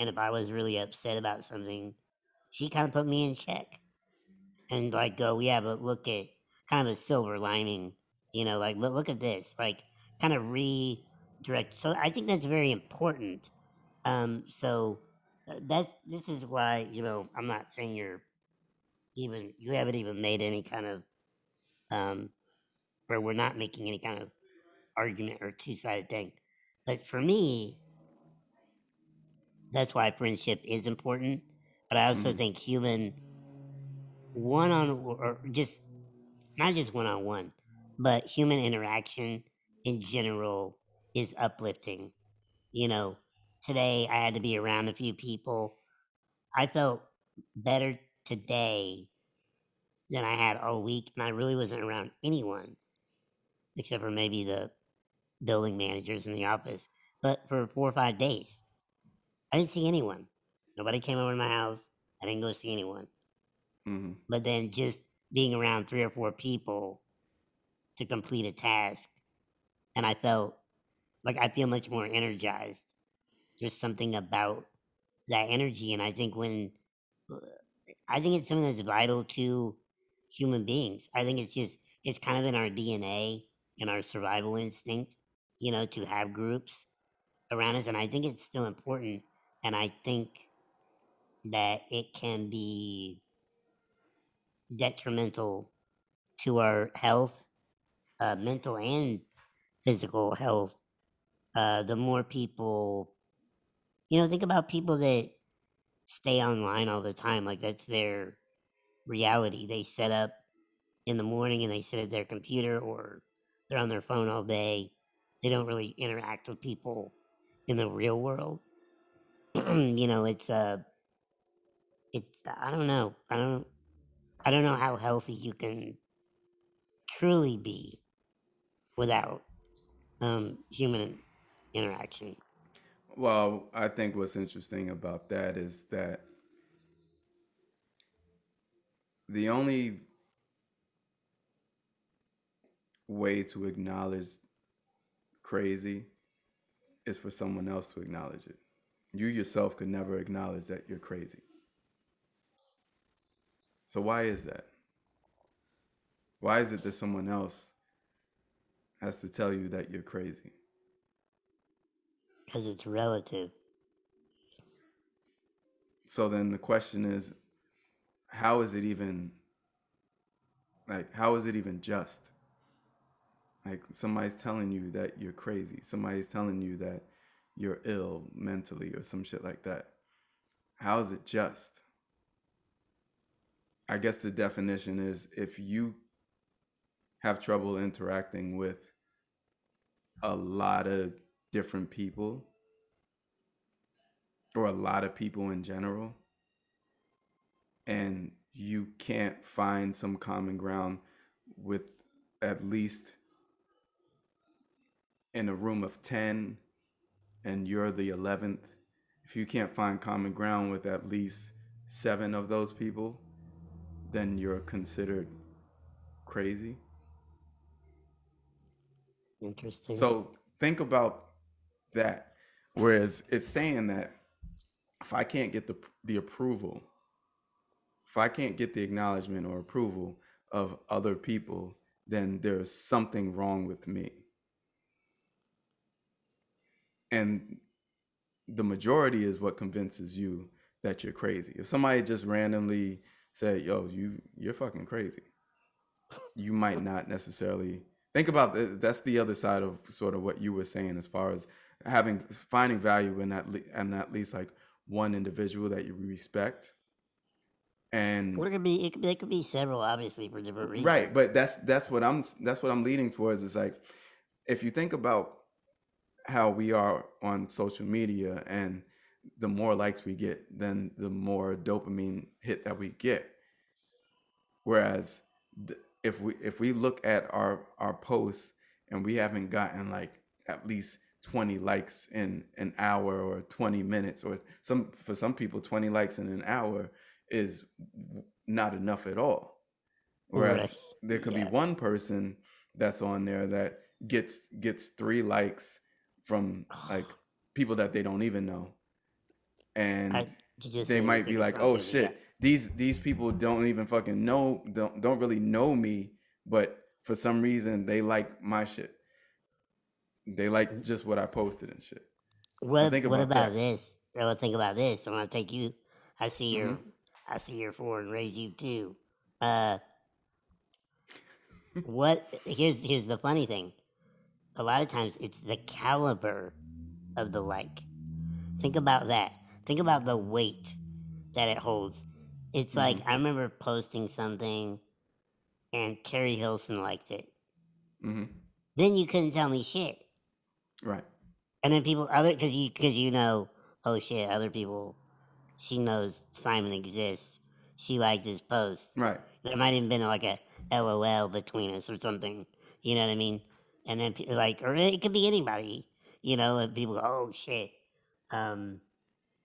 [0.00, 1.94] and if I was really upset about something,
[2.50, 3.80] she kind of put me in check
[4.70, 6.26] and like go, yeah, but look at
[6.68, 7.94] kind of a silver lining,
[8.34, 9.84] you know, like look at this, like
[10.20, 11.74] kind of redirect.
[11.74, 13.50] So I think that's very important.
[14.04, 15.00] Um, so
[15.48, 18.22] uh, that's this is why you know I'm not saying you're
[19.16, 21.04] even you haven't even made any kind of
[21.90, 22.30] um,
[23.08, 24.30] where we're not making any kind of
[24.96, 26.32] argument or two sided thing.
[26.86, 27.80] But for me,
[29.72, 31.42] that's why friendship is important.
[31.90, 33.14] But I also hmm think human
[34.32, 35.82] one on or just
[36.58, 37.52] not just one on one,
[37.98, 39.44] but human interaction
[39.84, 40.78] in general
[41.14, 42.12] is uplifting.
[42.72, 43.18] You know,
[43.62, 45.78] today I had to be around a few people.
[46.56, 47.02] I felt
[47.56, 49.08] better today
[50.10, 52.76] than I had all week, and I really wasn't around anyone
[53.76, 54.70] except for maybe the
[55.44, 56.88] building managers in the office.
[57.22, 58.64] But for four or five days,
[59.52, 60.28] I didn't see anyone.
[60.76, 61.88] Nobody came over to my house.
[62.22, 63.08] I didn't go see anyone.
[63.86, 67.02] hmm But then just being around three or four people
[67.98, 69.08] to complete a task,
[69.96, 70.56] and I felt
[71.24, 72.84] like I feel much more energized.
[73.60, 74.66] There's something about
[75.28, 76.72] that energy, and I think when
[77.32, 77.38] uh,
[78.08, 79.76] I think it's something that's vital to
[80.30, 81.08] human beings.
[81.14, 83.44] I think it's just it's kind of in our DNA
[83.80, 85.16] and our survival instinct,
[85.60, 86.86] you know, to have groups
[87.52, 89.24] around us, and I think it's still important.
[89.64, 90.30] And I think
[91.44, 93.20] that it can be
[94.74, 95.70] detrimental
[96.40, 97.43] to our health,
[98.20, 99.20] uh, mental and
[99.86, 100.76] physical health.
[101.54, 103.12] Uh, the more people,
[104.08, 105.30] you know, think about people that
[106.06, 107.44] stay online all the time.
[107.44, 108.36] Like that's their
[109.06, 109.66] reality.
[109.66, 110.32] They set up
[111.06, 113.22] in the morning and they sit at their computer or
[113.68, 114.90] they're on their phone all day.
[115.42, 117.12] They don't really interact with people
[117.68, 118.60] in the real world.
[119.54, 120.78] you know, it's uh
[122.12, 123.14] it's I don't know.
[123.30, 123.66] I don't
[124.44, 125.96] I don't know how healthy you can
[127.08, 128.00] truly be
[128.96, 129.42] without
[130.20, 131.18] um human
[131.74, 132.36] interaction.
[133.16, 136.22] Well, I think what's interesting about that is that
[139.28, 140.00] the only
[143.08, 144.28] way to acknowledge
[145.42, 146.06] crazy
[147.06, 148.58] is for someone else to acknowledge it.
[149.12, 151.38] You yourself could never acknowledge that you're crazy.
[153.86, 154.66] So why is that?
[156.40, 157.70] Why is it that someone else
[159.04, 160.52] has to tell you that you're crazy?
[162.46, 163.50] Because it's relative.
[166.06, 167.32] So then the question is
[168.26, 169.30] how is it even
[170.88, 172.20] like how is it even just?
[173.64, 175.80] Like somebody's telling you that you're crazy.
[175.82, 177.02] Somebody's telling you that
[177.56, 179.88] you're ill mentally or some shit like that.
[180.76, 181.80] How is it just?
[183.88, 185.94] I guess the definition is if you
[187.20, 188.93] have trouble interacting with
[190.22, 191.12] a lot of
[191.52, 192.44] different people
[194.54, 196.14] or a lot of people in general.
[197.86, 200.98] And you can't find some common ground
[201.56, 201.82] with
[202.40, 203.12] at least
[205.32, 206.56] in a room of 10
[207.44, 208.60] and you're the 11th
[209.24, 211.50] if you can't find common ground with at least
[211.88, 213.20] 7 of those people
[214.12, 215.26] then you're considered
[216.24, 216.76] crazy
[219.44, 219.94] Interesting.
[219.94, 221.26] so think about
[221.92, 222.32] that
[222.74, 224.16] whereas it's saying that
[225.00, 226.80] if i can't get the the approval
[228.14, 230.20] if I can't get the acknowledgement or approval
[230.52, 231.76] of other people,
[232.06, 234.12] then there's something wrong with me.
[237.10, 237.56] And
[238.46, 240.48] the majority is what convinces you
[240.84, 241.56] that you're crazy.
[241.56, 243.00] If somebody just randomly
[243.32, 245.22] said, "Yo, you you're fucking crazy,"
[246.36, 247.82] you might not necessarily
[248.14, 248.80] think about that.
[248.80, 251.46] That's the other side of sort of what you were saying, as far as
[251.84, 254.48] having finding value in at le- and at least like
[254.86, 256.72] one individual that you respect
[257.92, 260.86] and Well, it could be it could, there could be several, obviously, for different reasons.
[260.86, 263.74] right but that's that's what i'm that's what i'm leading towards is like
[264.46, 265.38] if you think about
[266.26, 268.82] how we are on social media and
[269.38, 273.24] the more likes we get then the more dopamine hit that we get
[274.64, 275.20] whereas
[275.66, 278.52] th- if we if we look at our our posts
[278.90, 280.12] and we haven't gotten like
[280.46, 285.60] at least 20 likes in an hour or 20 minutes or some for some people
[285.60, 286.90] 20 likes in an hour
[287.30, 287.64] is
[288.46, 289.62] not enough at all
[290.28, 290.72] whereas Right.
[291.02, 291.44] there could Yeah.
[291.46, 292.36] be one person
[292.76, 295.78] that's on there that gets gets three likes
[296.22, 297.06] from like
[297.54, 298.68] people that they don't even know
[299.76, 300.26] and I,
[300.84, 305.18] they might be like oh shit these these people don't even fucking know don't don't
[305.18, 305.96] really know me
[306.46, 306.66] but
[307.02, 308.92] for some reason they like my shit
[310.26, 312.02] they like just what i posted and shit
[312.60, 313.54] What think what about about that.
[313.54, 313.90] this?
[314.14, 315.06] Well, think about this.
[315.06, 315.74] I'm gonna take you.
[316.20, 316.90] I see your Mm-hmm.
[317.34, 318.96] I see your four and raise you two.
[319.40, 319.78] Uh,
[321.84, 322.28] what?
[322.44, 323.72] Here's here's the funny thing.
[324.56, 326.54] A lot of times it's the caliber
[327.16, 327.80] of the like.
[328.60, 329.32] Think about that.
[329.66, 330.68] Think about the weight
[331.34, 332.02] that it holds.
[332.54, 333.08] It's like Mm-hmm.
[333.08, 334.80] I remember posting something,
[335.72, 337.26] and Keri Hilson liked it.
[338.02, 338.24] hmm
[338.76, 339.98] Then you couldn't tell me shit.
[340.84, 341.04] right
[341.64, 343.48] And then people other because you because you know
[343.84, 344.96] oh shit other people
[345.58, 347.40] she knows Simon exists.
[347.76, 348.92] She liked his post.
[348.96, 350.40] right There might have been like a
[350.72, 352.46] LOL between us or something.
[352.82, 353.42] You know what I mean?
[353.86, 355.86] And then like or it could be anybody.
[356.22, 357.72] You know, and people go oh shit.
[358.30, 358.80] Um,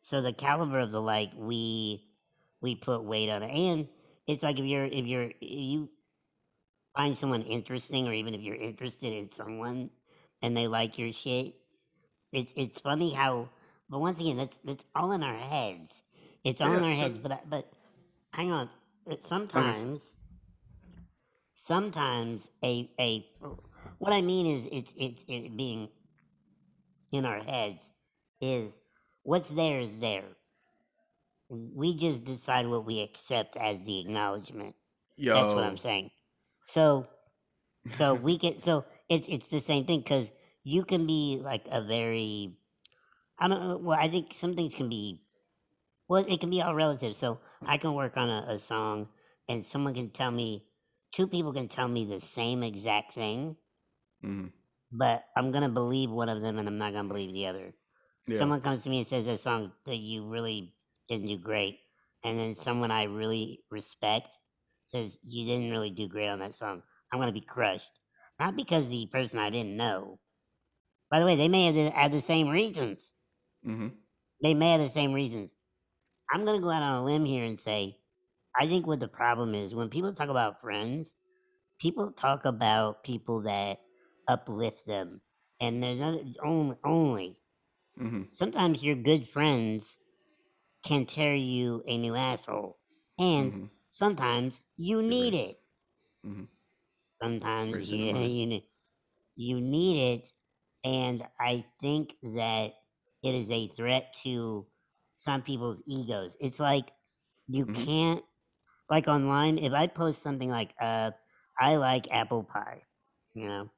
[0.02, 2.09] so the caliber of the like we
[2.62, 3.88] we put weight on it, and
[4.28, 5.90] it's like if you're if you're if you
[6.96, 9.90] find someone interesting, or even if you're interested in someone
[10.42, 11.56] and they like your shit,
[12.32, 13.50] it's it's funny how.
[13.90, 16.04] But once again, that's that's all in our heads.
[16.44, 17.18] It's all in our heads.
[17.18, 17.72] But but
[18.34, 18.70] hang on.
[19.20, 20.14] Sometimes,
[21.56, 23.26] sometimes a a
[23.98, 25.90] what I mean is it's it's it being
[27.12, 27.92] in our heads
[28.42, 28.72] is
[29.24, 30.26] what's there is there.
[31.50, 34.76] We just decide what we accept as the acknowledgement.
[35.18, 36.12] yo That's what I'm saying.
[36.68, 37.08] So,
[37.92, 38.60] so we can.
[38.60, 40.32] So it's it's the same thing because
[40.64, 42.58] you can be like a very,
[43.40, 43.78] I don't know.
[43.78, 45.22] Well, I think some things can be,
[46.08, 47.16] well, it can be all relative.
[47.16, 49.10] So I can work on a, a song
[49.50, 50.66] and someone can tell me,
[51.12, 53.58] two people can tell me the same exact thing,
[54.22, 54.48] hmm
[54.92, 57.48] but I'm going to believe one of them and I'm not going to believe the
[57.48, 57.74] other.
[58.28, 58.38] Yeah.
[58.38, 60.74] Someone comes to me and says that song that you really
[61.10, 61.80] didn't do great.
[62.24, 64.38] And then someone I really respect
[64.86, 66.84] says you didn't really do great on that song.
[67.12, 68.00] I'm going to be crushed.
[68.40, 70.20] Not because the person I didn't know.
[71.12, 73.14] By the way, they may have the, had the same reasons.
[73.64, 73.90] hmm
[74.42, 75.56] They may have the same reasons.
[76.32, 78.00] I'm going to go out on a limb here and say,
[78.60, 81.16] I think what the problem is when people talk about friends,
[81.80, 83.80] people talk about people that
[84.28, 85.22] uplift them.
[85.62, 87.42] And they're not only, only.
[87.98, 90.00] hmm Sometimes your good friends
[90.84, 92.80] can tear you a new asshole.
[93.20, 95.62] And hmm sometimes you need it.
[96.24, 96.46] hmm
[97.22, 98.62] Sometimes you, you,
[99.36, 100.30] you need it.
[100.84, 102.74] And I think that
[103.24, 104.68] it is a threat to
[105.16, 106.38] some people's egos.
[106.42, 106.92] It's like
[107.48, 107.86] you Mhm.
[107.86, 108.24] can't,
[108.90, 111.12] like online, if I post something like, uh,
[111.60, 112.84] I like apple pie,
[113.34, 113.72] you know,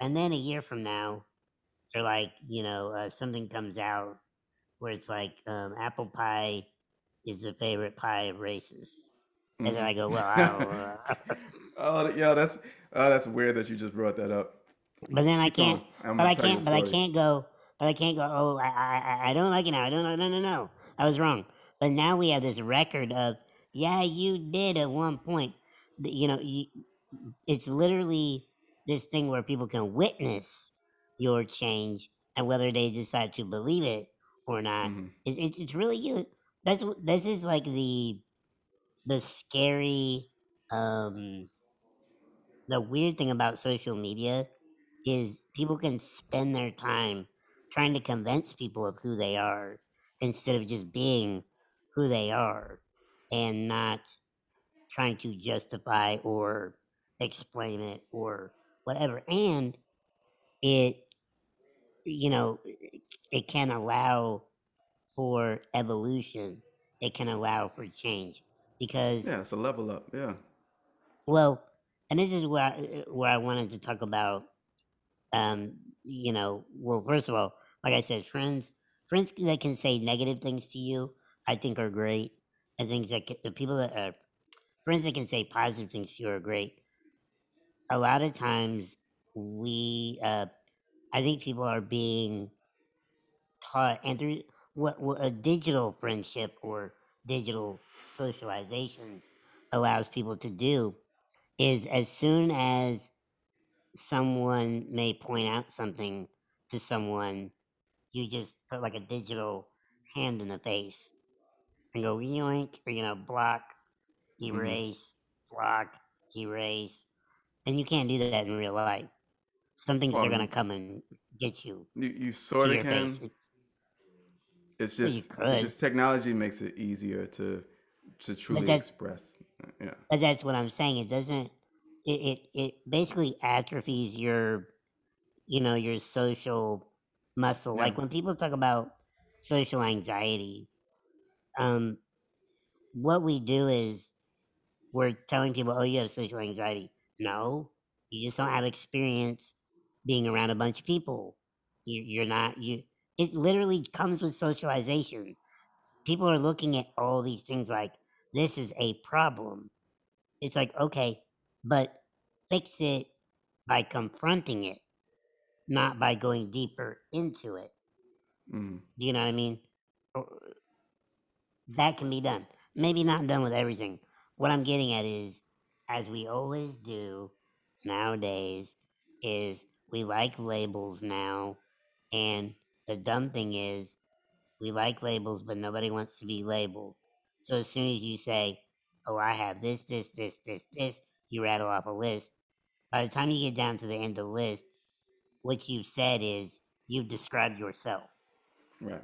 [0.00, 1.26] and then a year from now,
[1.94, 4.20] or like, you know, uh, something comes out
[4.84, 6.62] where it's like, um, apple pie
[7.24, 8.92] is the favorite pie of racists.
[9.58, 11.34] And then I go, well, I don't, uh,
[11.78, 12.58] oh, yeah, that's
[12.92, 14.56] oh, that's weird that you just brought that up.
[15.08, 17.46] but then I can't, I'm but I tell you a can't, but I can't go,
[17.80, 18.24] but I can't go.
[18.30, 19.84] Oh, I, I, I- I don't like it now.
[19.84, 20.02] I don't.
[20.18, 20.70] No, no, no.
[20.98, 21.46] I was wrong.
[21.80, 23.36] But now we have this record of,
[23.72, 25.54] yeah, you did at one point.
[26.02, 26.66] You know, you,
[27.46, 28.44] it's literally
[28.86, 30.72] this thing where people can witness
[31.18, 34.08] your change, and whether they decide to believe it
[34.46, 36.26] or not, hmm it, it's it's really you.
[36.64, 38.20] That's this is like the
[39.06, 40.30] the scary,
[40.70, 41.50] um,
[42.68, 44.46] the weird thing about social media
[45.04, 47.26] is people can spend their time
[47.72, 49.78] trying to convince people of who they are
[50.20, 51.44] instead of just being
[51.94, 52.80] who they are
[53.32, 54.00] and not
[54.90, 56.76] trying to justify or
[57.20, 58.52] explain it or
[58.84, 59.22] whatever.
[59.28, 59.76] And
[60.62, 61.03] it
[62.04, 62.60] you know
[63.32, 64.44] it can allow
[65.16, 66.62] for evolution
[67.00, 68.44] it can allow for change
[68.78, 70.10] because Yeah, it's a level up.
[70.12, 70.34] Yeah.
[71.26, 71.64] well
[72.10, 74.48] and this is where I, where I wanted to talk about
[75.32, 78.74] um you know well first of all like i said friends
[79.08, 81.14] friends that can say negative things to you
[81.48, 82.32] i think are great
[82.78, 84.14] and things that can, the people that are
[84.84, 86.80] friends that can say positive things to you are great
[87.90, 88.96] a lot of times
[89.34, 90.46] we uh
[91.14, 92.52] i think people are being
[93.62, 94.42] taught and through
[94.74, 96.94] what, what a digital friendship or
[97.26, 99.22] digital socialization
[99.72, 100.94] allows people to do
[101.58, 103.10] is as soon as
[103.94, 106.28] someone may point out something
[106.70, 107.50] to someone,
[108.12, 109.68] you just put like a digital
[110.14, 111.10] hand in the face
[111.94, 113.62] and go yoink, or you know, block,
[114.50, 115.14] hmm erase,
[115.50, 115.94] block,
[116.36, 117.06] erase.
[117.66, 119.00] And you can't do that in real life.
[119.76, 121.02] Some things are gonna come and
[121.38, 123.18] get you you, you sort of can.
[123.22, 123.32] It-
[124.78, 127.64] It's just just technology makes it easier to
[128.20, 129.38] to truly express.
[129.80, 129.94] Yeah.
[130.10, 130.98] but that's what I'm saying.
[130.98, 131.50] It doesn't.
[132.04, 134.68] It it, it basically atrophies your
[135.46, 136.92] you know your social
[137.36, 137.76] muscle.
[137.76, 137.84] Yeah.
[137.84, 138.90] Like when people talk about
[139.40, 140.68] social anxiety,
[141.58, 141.98] um,
[142.94, 144.12] what we do is
[144.92, 147.70] we're telling people, "Oh, you have social anxiety." No,
[148.10, 149.53] you just don't have experience
[150.06, 151.36] being around a bunch of people.
[151.84, 152.82] You, you're not you.
[153.18, 155.36] It literally comes with socialization.
[156.06, 157.92] People are looking at all these things like
[158.34, 159.70] this is a problem.
[160.40, 161.20] It's like okay,
[161.64, 161.92] but
[162.50, 163.06] fix it
[163.66, 164.78] by confronting it,
[165.68, 167.72] not by going deeper into it.
[168.50, 169.60] hmm Do you know what I mean?
[171.68, 172.46] That can be done.
[172.74, 174.00] Maybe not done with everything.
[174.36, 175.40] What I'm getting at is,
[175.88, 177.30] as we always do
[177.84, 178.76] nowadays,
[179.22, 179.64] is
[179.94, 181.56] we like labels now,
[182.12, 182.56] and
[182.88, 183.96] the dumb thing is,
[184.60, 186.96] we like labels, but nobody wants to be labeled.
[187.40, 188.58] So as soon as you say,
[189.06, 192.32] "Oh, I have this, this, this, this, this," you rattle off a list.
[192.90, 194.64] By the time you get down to the end of the list,
[195.42, 198.10] what you've said is you've described yourself.
[198.80, 199.00] Right.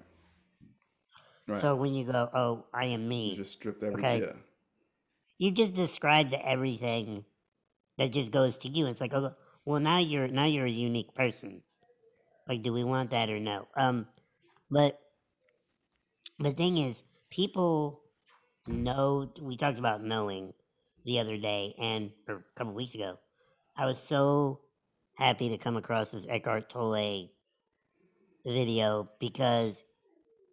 [1.46, 1.60] Right.
[1.60, 3.26] So when you go, "Oh, I am me.
[3.26, 4.00] You me," just stripped every.
[4.00, 4.32] okay, Yeah.
[5.38, 7.24] you just described everything
[7.96, 8.86] that just goes to you.
[8.86, 9.36] It's like, oh,
[9.70, 11.62] well, now you're now you're a unique person.
[12.48, 13.68] Like, do we want that or no?
[13.76, 14.08] Um,
[14.68, 14.98] but
[16.40, 18.00] the thing is, people
[18.66, 19.32] know.
[19.40, 20.54] We talked about knowing
[21.04, 23.20] the other day, and or a couple weeks ago.
[23.76, 24.60] I was so
[25.16, 27.28] happy to come across this Eckhart Tolle
[28.44, 29.84] video because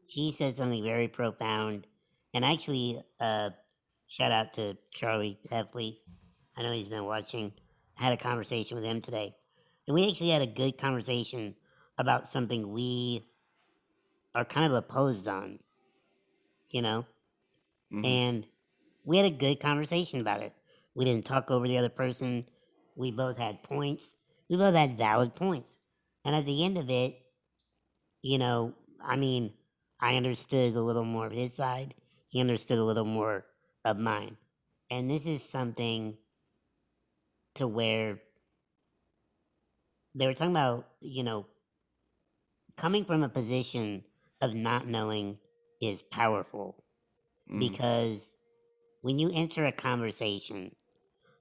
[0.05, 1.88] he said something very profound.
[2.36, 3.49] And actually, uh,
[4.07, 5.97] shout out to Charlie Heffley.
[6.55, 7.51] I know he's been watching.
[7.98, 9.36] Had a conversation with him today.
[9.88, 11.56] And we actually had a good conversation
[11.98, 13.26] about something we
[14.36, 15.60] are kind of opposed on,
[16.70, 17.06] you know?
[17.91, 18.48] hmm And
[19.06, 20.54] we had a good conversation about it.
[20.95, 22.48] We didn't talk over the other person.
[22.95, 24.16] We both had points.
[24.50, 25.80] We both had valid points.
[26.26, 27.18] And at the end of it,
[28.22, 29.54] you know, I mean,
[30.00, 31.95] I understood a little more of his side.
[32.30, 33.45] He understood a little more
[33.86, 34.38] of mine.
[34.89, 36.18] And this is something
[37.58, 38.22] to where
[40.16, 41.47] they were talking about, you know,
[42.78, 44.03] coming from a position
[44.41, 45.39] of not knowing
[45.82, 46.84] is powerful
[47.49, 48.32] hmm because
[49.01, 50.76] when you enter a conversation,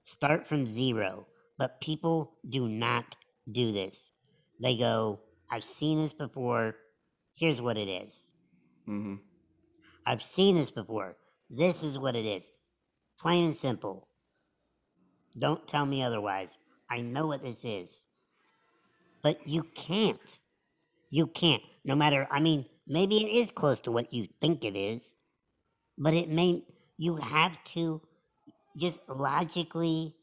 [0.05, 1.27] start from zero.
[1.57, 3.15] But people do not
[3.51, 4.13] do this.
[4.61, 6.75] They go, I've seen this before.
[7.35, 8.29] Here's what it is.
[8.87, 9.15] hmm
[10.07, 11.17] I've seen this before.
[11.49, 12.51] This is what it is.
[13.19, 14.09] Plain and simple.
[15.37, 16.57] Don't tell me otherwise.
[16.89, 18.03] I know what this is.
[19.21, 20.39] But you can't.
[21.09, 21.63] You can't.
[21.85, 25.15] No matter, I mean, maybe it is close to what you think it is,
[25.97, 26.63] but it may,
[26.97, 28.01] you have to
[28.77, 30.15] just logically,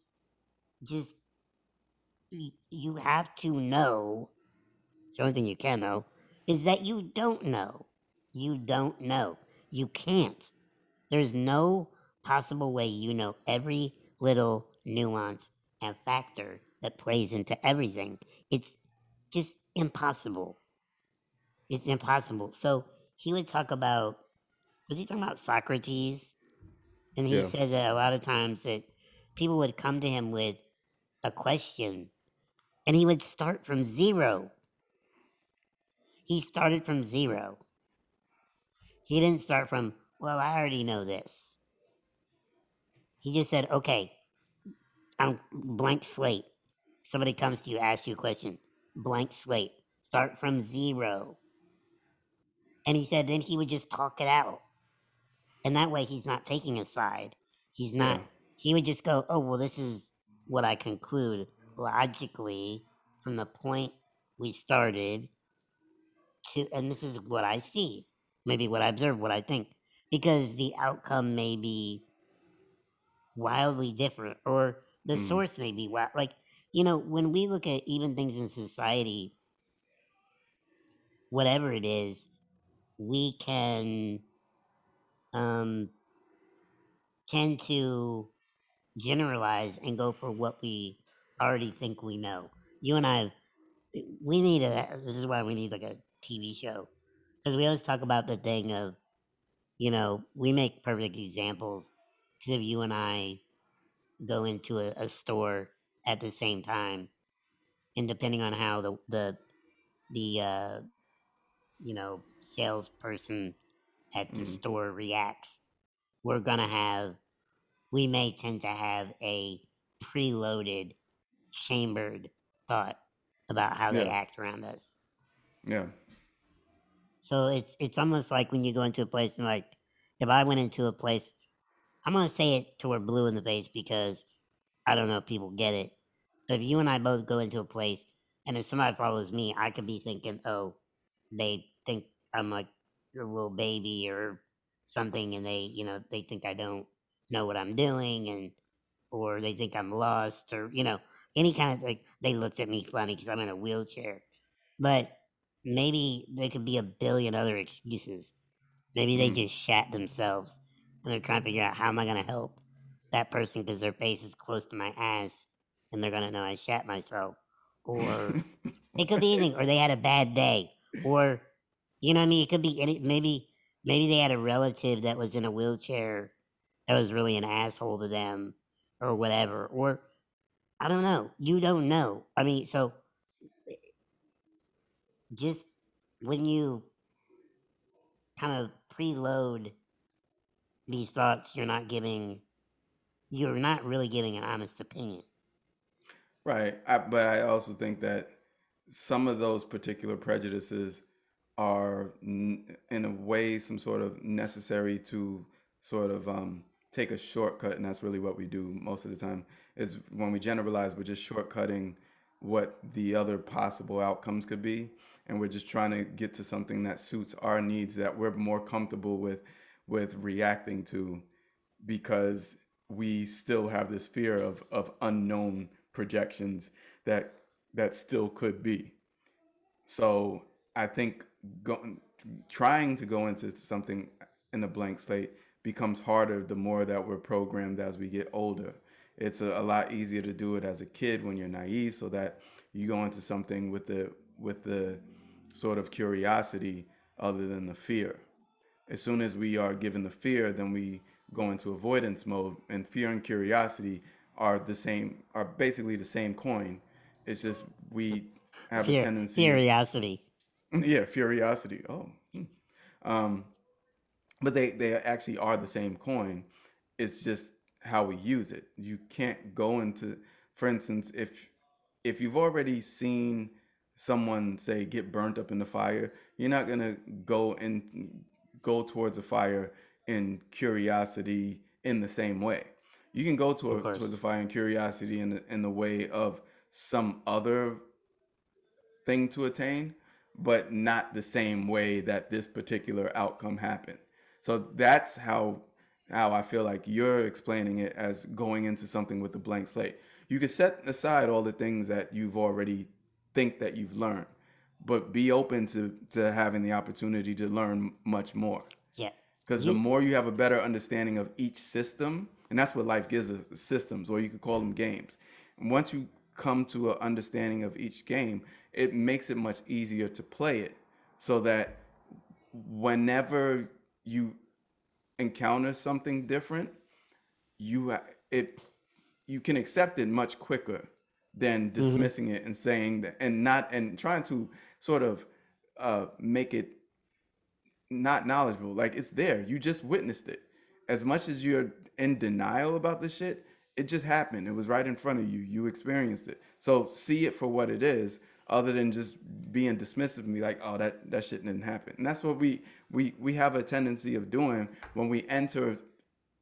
[0.82, 1.10] just,
[2.30, 4.30] you have to know.
[5.16, 6.04] The only thing you can know
[6.46, 7.86] is that you don't know.
[8.32, 9.38] You don't know.
[9.70, 10.50] You can't.
[11.10, 11.88] There's no
[12.24, 15.48] possible way you know every little nuance
[15.82, 18.18] and factor that plays into everything.
[18.50, 18.76] It's
[19.32, 20.58] just impossible.
[21.68, 22.52] It's impossible.
[22.52, 22.84] So
[23.16, 24.18] he would talk about,
[24.88, 26.34] was he talking about Socrates?
[27.16, 27.48] And he Yeah.
[27.48, 28.82] said that a lot of times that
[29.34, 30.56] people would come to him with
[31.22, 32.10] a question
[32.86, 34.50] and he would start from zero.
[36.24, 37.58] He started from zero.
[39.06, 41.56] He didn't start from, well, I already know this.
[43.18, 44.13] He just said, okay,
[45.18, 46.44] I'm blank slate.
[47.02, 48.58] Somebody comes to you, asks you a question,
[48.96, 49.72] blank slate.
[50.02, 51.38] Start from zero.
[52.86, 54.60] And he said then he would just talk it out.
[55.64, 57.34] And that way he's not taking a side.
[57.72, 58.26] He's not, Yeah.
[58.56, 60.10] he would just go, oh, well, this is
[60.46, 61.46] what I conclude
[61.76, 62.84] logically
[63.22, 63.92] from the point
[64.38, 65.28] we started
[66.52, 68.06] to, and this is what I see,
[68.44, 69.68] maybe what I observe, what I think,
[70.10, 72.04] because the outcome may be
[73.36, 75.18] wildly different or the Mm.
[75.18, 76.10] source may be wild.
[76.14, 76.32] Like,
[76.72, 79.36] you know, when we look at even things in society,
[81.30, 82.28] whatever it is,
[82.98, 84.22] we can
[85.32, 85.90] um,
[87.28, 88.30] tend to
[88.98, 90.98] generalize and go for what we
[91.40, 92.50] already think we know.
[92.80, 93.32] You and I,
[94.22, 94.88] we need a.
[95.04, 96.88] This is why we need like a TV show
[97.42, 98.96] because we always talk about the thing of,
[99.78, 101.90] you know, we make perfect examples
[102.38, 103.40] because if you and I
[104.26, 105.70] go into a, a store
[106.06, 107.08] at the same time,
[107.96, 109.38] and depending on how the the
[110.12, 110.80] the uh,
[111.80, 113.54] you know salesperson
[114.14, 115.60] at the hmm store reacts,
[116.24, 117.16] we're gonna have
[117.92, 119.60] we may tend to have a
[120.02, 120.92] preloaded,
[121.52, 122.30] chambered
[122.68, 122.98] thought
[123.48, 124.96] about how they act around us.
[125.66, 125.86] Yeah.
[127.22, 129.66] So it's it's almost like when you go into a place and like
[130.20, 131.32] if I went into a place,
[132.04, 134.24] I'm gonna say it to we're blue in the face because
[134.86, 135.92] I don't know if people get it.
[136.48, 138.04] But if you and I both go into a place
[138.46, 140.76] and if somebody follows me, I could be thinking, oh,
[141.32, 142.68] they think I'm like
[143.18, 144.40] a little baby or
[144.86, 146.86] something, and they you know they think I don't
[147.30, 148.52] know what I'm doing, and
[149.10, 151.00] or they think I'm lost, or you know
[151.36, 154.22] any kind of like they looked at me funny because I'm in a wheelchair.
[154.78, 155.10] But
[155.64, 158.32] maybe there could be a billion other excuses.
[158.94, 159.36] Maybe they Mm.
[159.36, 160.60] just shat themselves
[161.12, 162.58] they're trying to figure out how am I going to help
[163.12, 165.46] that person because their face is close to my ass
[165.92, 167.36] and they're going to know I shat myself.
[167.84, 168.34] Or
[168.98, 169.58] it could be anything.
[169.58, 170.70] Or they had a bad day.
[171.04, 171.40] Or,
[172.00, 172.42] you know what I mean?
[172.42, 173.48] It could be any, maybe,
[173.84, 176.32] maybe they had a relative that was in a wheelchair
[176.88, 178.54] that was really an asshole to them
[179.00, 179.66] or whatever.
[179.66, 180.00] Or,
[180.80, 181.30] I don't know.
[181.38, 182.24] You don't know.
[182.36, 182.92] I mean, so
[183.68, 183.74] eh,
[185.34, 185.62] just
[186.20, 186.82] when you
[188.38, 189.72] kind of preload
[190.88, 192.40] these thoughts, you're not giving,
[193.30, 195.22] you're not really giving an honest opinion.
[196.44, 196.76] Right.
[196.86, 198.30] I, but I also think that
[198.90, 201.02] some of those particular prejudices
[201.56, 205.46] are, in a way, some sort of necessary to
[205.80, 209.16] sort of um, take a shortcut, and that's really what we do most of the
[209.16, 209.44] time.
[209.76, 211.94] Is when we generalize, we're just shortcutting
[212.40, 214.90] what the other possible outcomes could be,
[215.26, 218.60] and we're just trying to get to something that suits our needs that we're more
[218.60, 219.42] comfortable with
[219.86, 221.22] with reacting to
[221.86, 222.56] because
[222.88, 226.70] we still have this fear of of unknown projections
[227.04, 227.34] that
[227.74, 228.92] that still could be.
[229.86, 230.42] So
[230.76, 231.24] I think
[232.48, 234.08] trying to go into something
[234.52, 235.32] in a blank slate
[235.62, 238.74] becomes harder the more that we're programmed as we get older.
[239.16, 242.08] It's a, a lot easier to do it as a kid when you're naive, so
[242.10, 242.40] that
[242.72, 244.98] you go into something with the with the
[245.52, 246.86] sort of curiosity
[247.18, 248.18] other than the fear.
[248.88, 251.00] As soon as we are given the fear, then we
[251.32, 254.02] go into avoidance mode, and fear and curiosity
[254.36, 256.80] are the same, are basically the same coin.
[257.26, 258.26] It's just we
[258.70, 259.42] have a tendency.
[259.42, 260.20] curiosity.
[260.72, 261.84] Yeah, curiosity.
[261.88, 262.42] Oh, hmm.
[263.02, 263.44] um,
[264.40, 266.42] but they they actually are the same coin.
[266.98, 268.64] It's just how we use it.
[268.76, 270.16] You can't go into,
[270.54, 271.48] for instance, if
[272.02, 273.50] if you've already seen
[273.96, 278.24] someone say get burnt up in the fire, you're not gonna go and
[278.64, 279.72] go towards a fire
[280.06, 282.64] in curiosity in the same way.
[283.12, 286.08] You can go to a, towards a fire in curiosity in the, in the way
[286.08, 286.40] of
[286.70, 287.76] some other
[289.06, 289.94] thing to attain,
[290.36, 293.98] but not the same way that this particular outcome happened.
[294.40, 295.62] So that's how
[296.10, 299.96] how I feel like you're explaining it as going into something with a blank slate.
[300.28, 302.88] You can set aside all the things that you've already
[303.32, 304.26] think that you've learned,
[304.84, 308.64] but be open to to having the opportunity to learn much more.
[308.96, 309.10] Yeah.
[309.46, 313.08] Because the more you have a better understanding of each system, and that's what life
[313.08, 315.18] gives us systems, or you could call them games.
[315.58, 320.08] And once you come to an understanding of each game, it makes it much easier
[320.08, 320.76] to play it
[321.18, 321.76] so that
[322.52, 323.70] whenever
[324.04, 324.34] you
[325.18, 326.70] encounter something different,
[327.58, 327.96] you
[328.30, 328.60] it
[329.26, 330.88] you can accept it much quicker
[331.36, 334.48] than hmm dismissing it and saying that and not and trying to
[334.84, 335.24] sort of
[335.78, 336.68] uh, make it
[337.90, 338.74] not knowledgeable.
[338.74, 339.42] Like it's there.
[339.48, 340.40] You just witnessed it.
[340.88, 344.46] As much as you're in denial about the shit, it just happened.
[344.46, 345.40] It was right in front of you.
[345.40, 346.40] You experienced it.
[346.58, 349.16] So see it for what it is, other than just
[349.50, 351.94] being dismissive and be like, oh, that, that shit didn't happen.
[351.96, 352.60] And that's what we
[352.92, 355.78] we we have a tendency of doing when we enter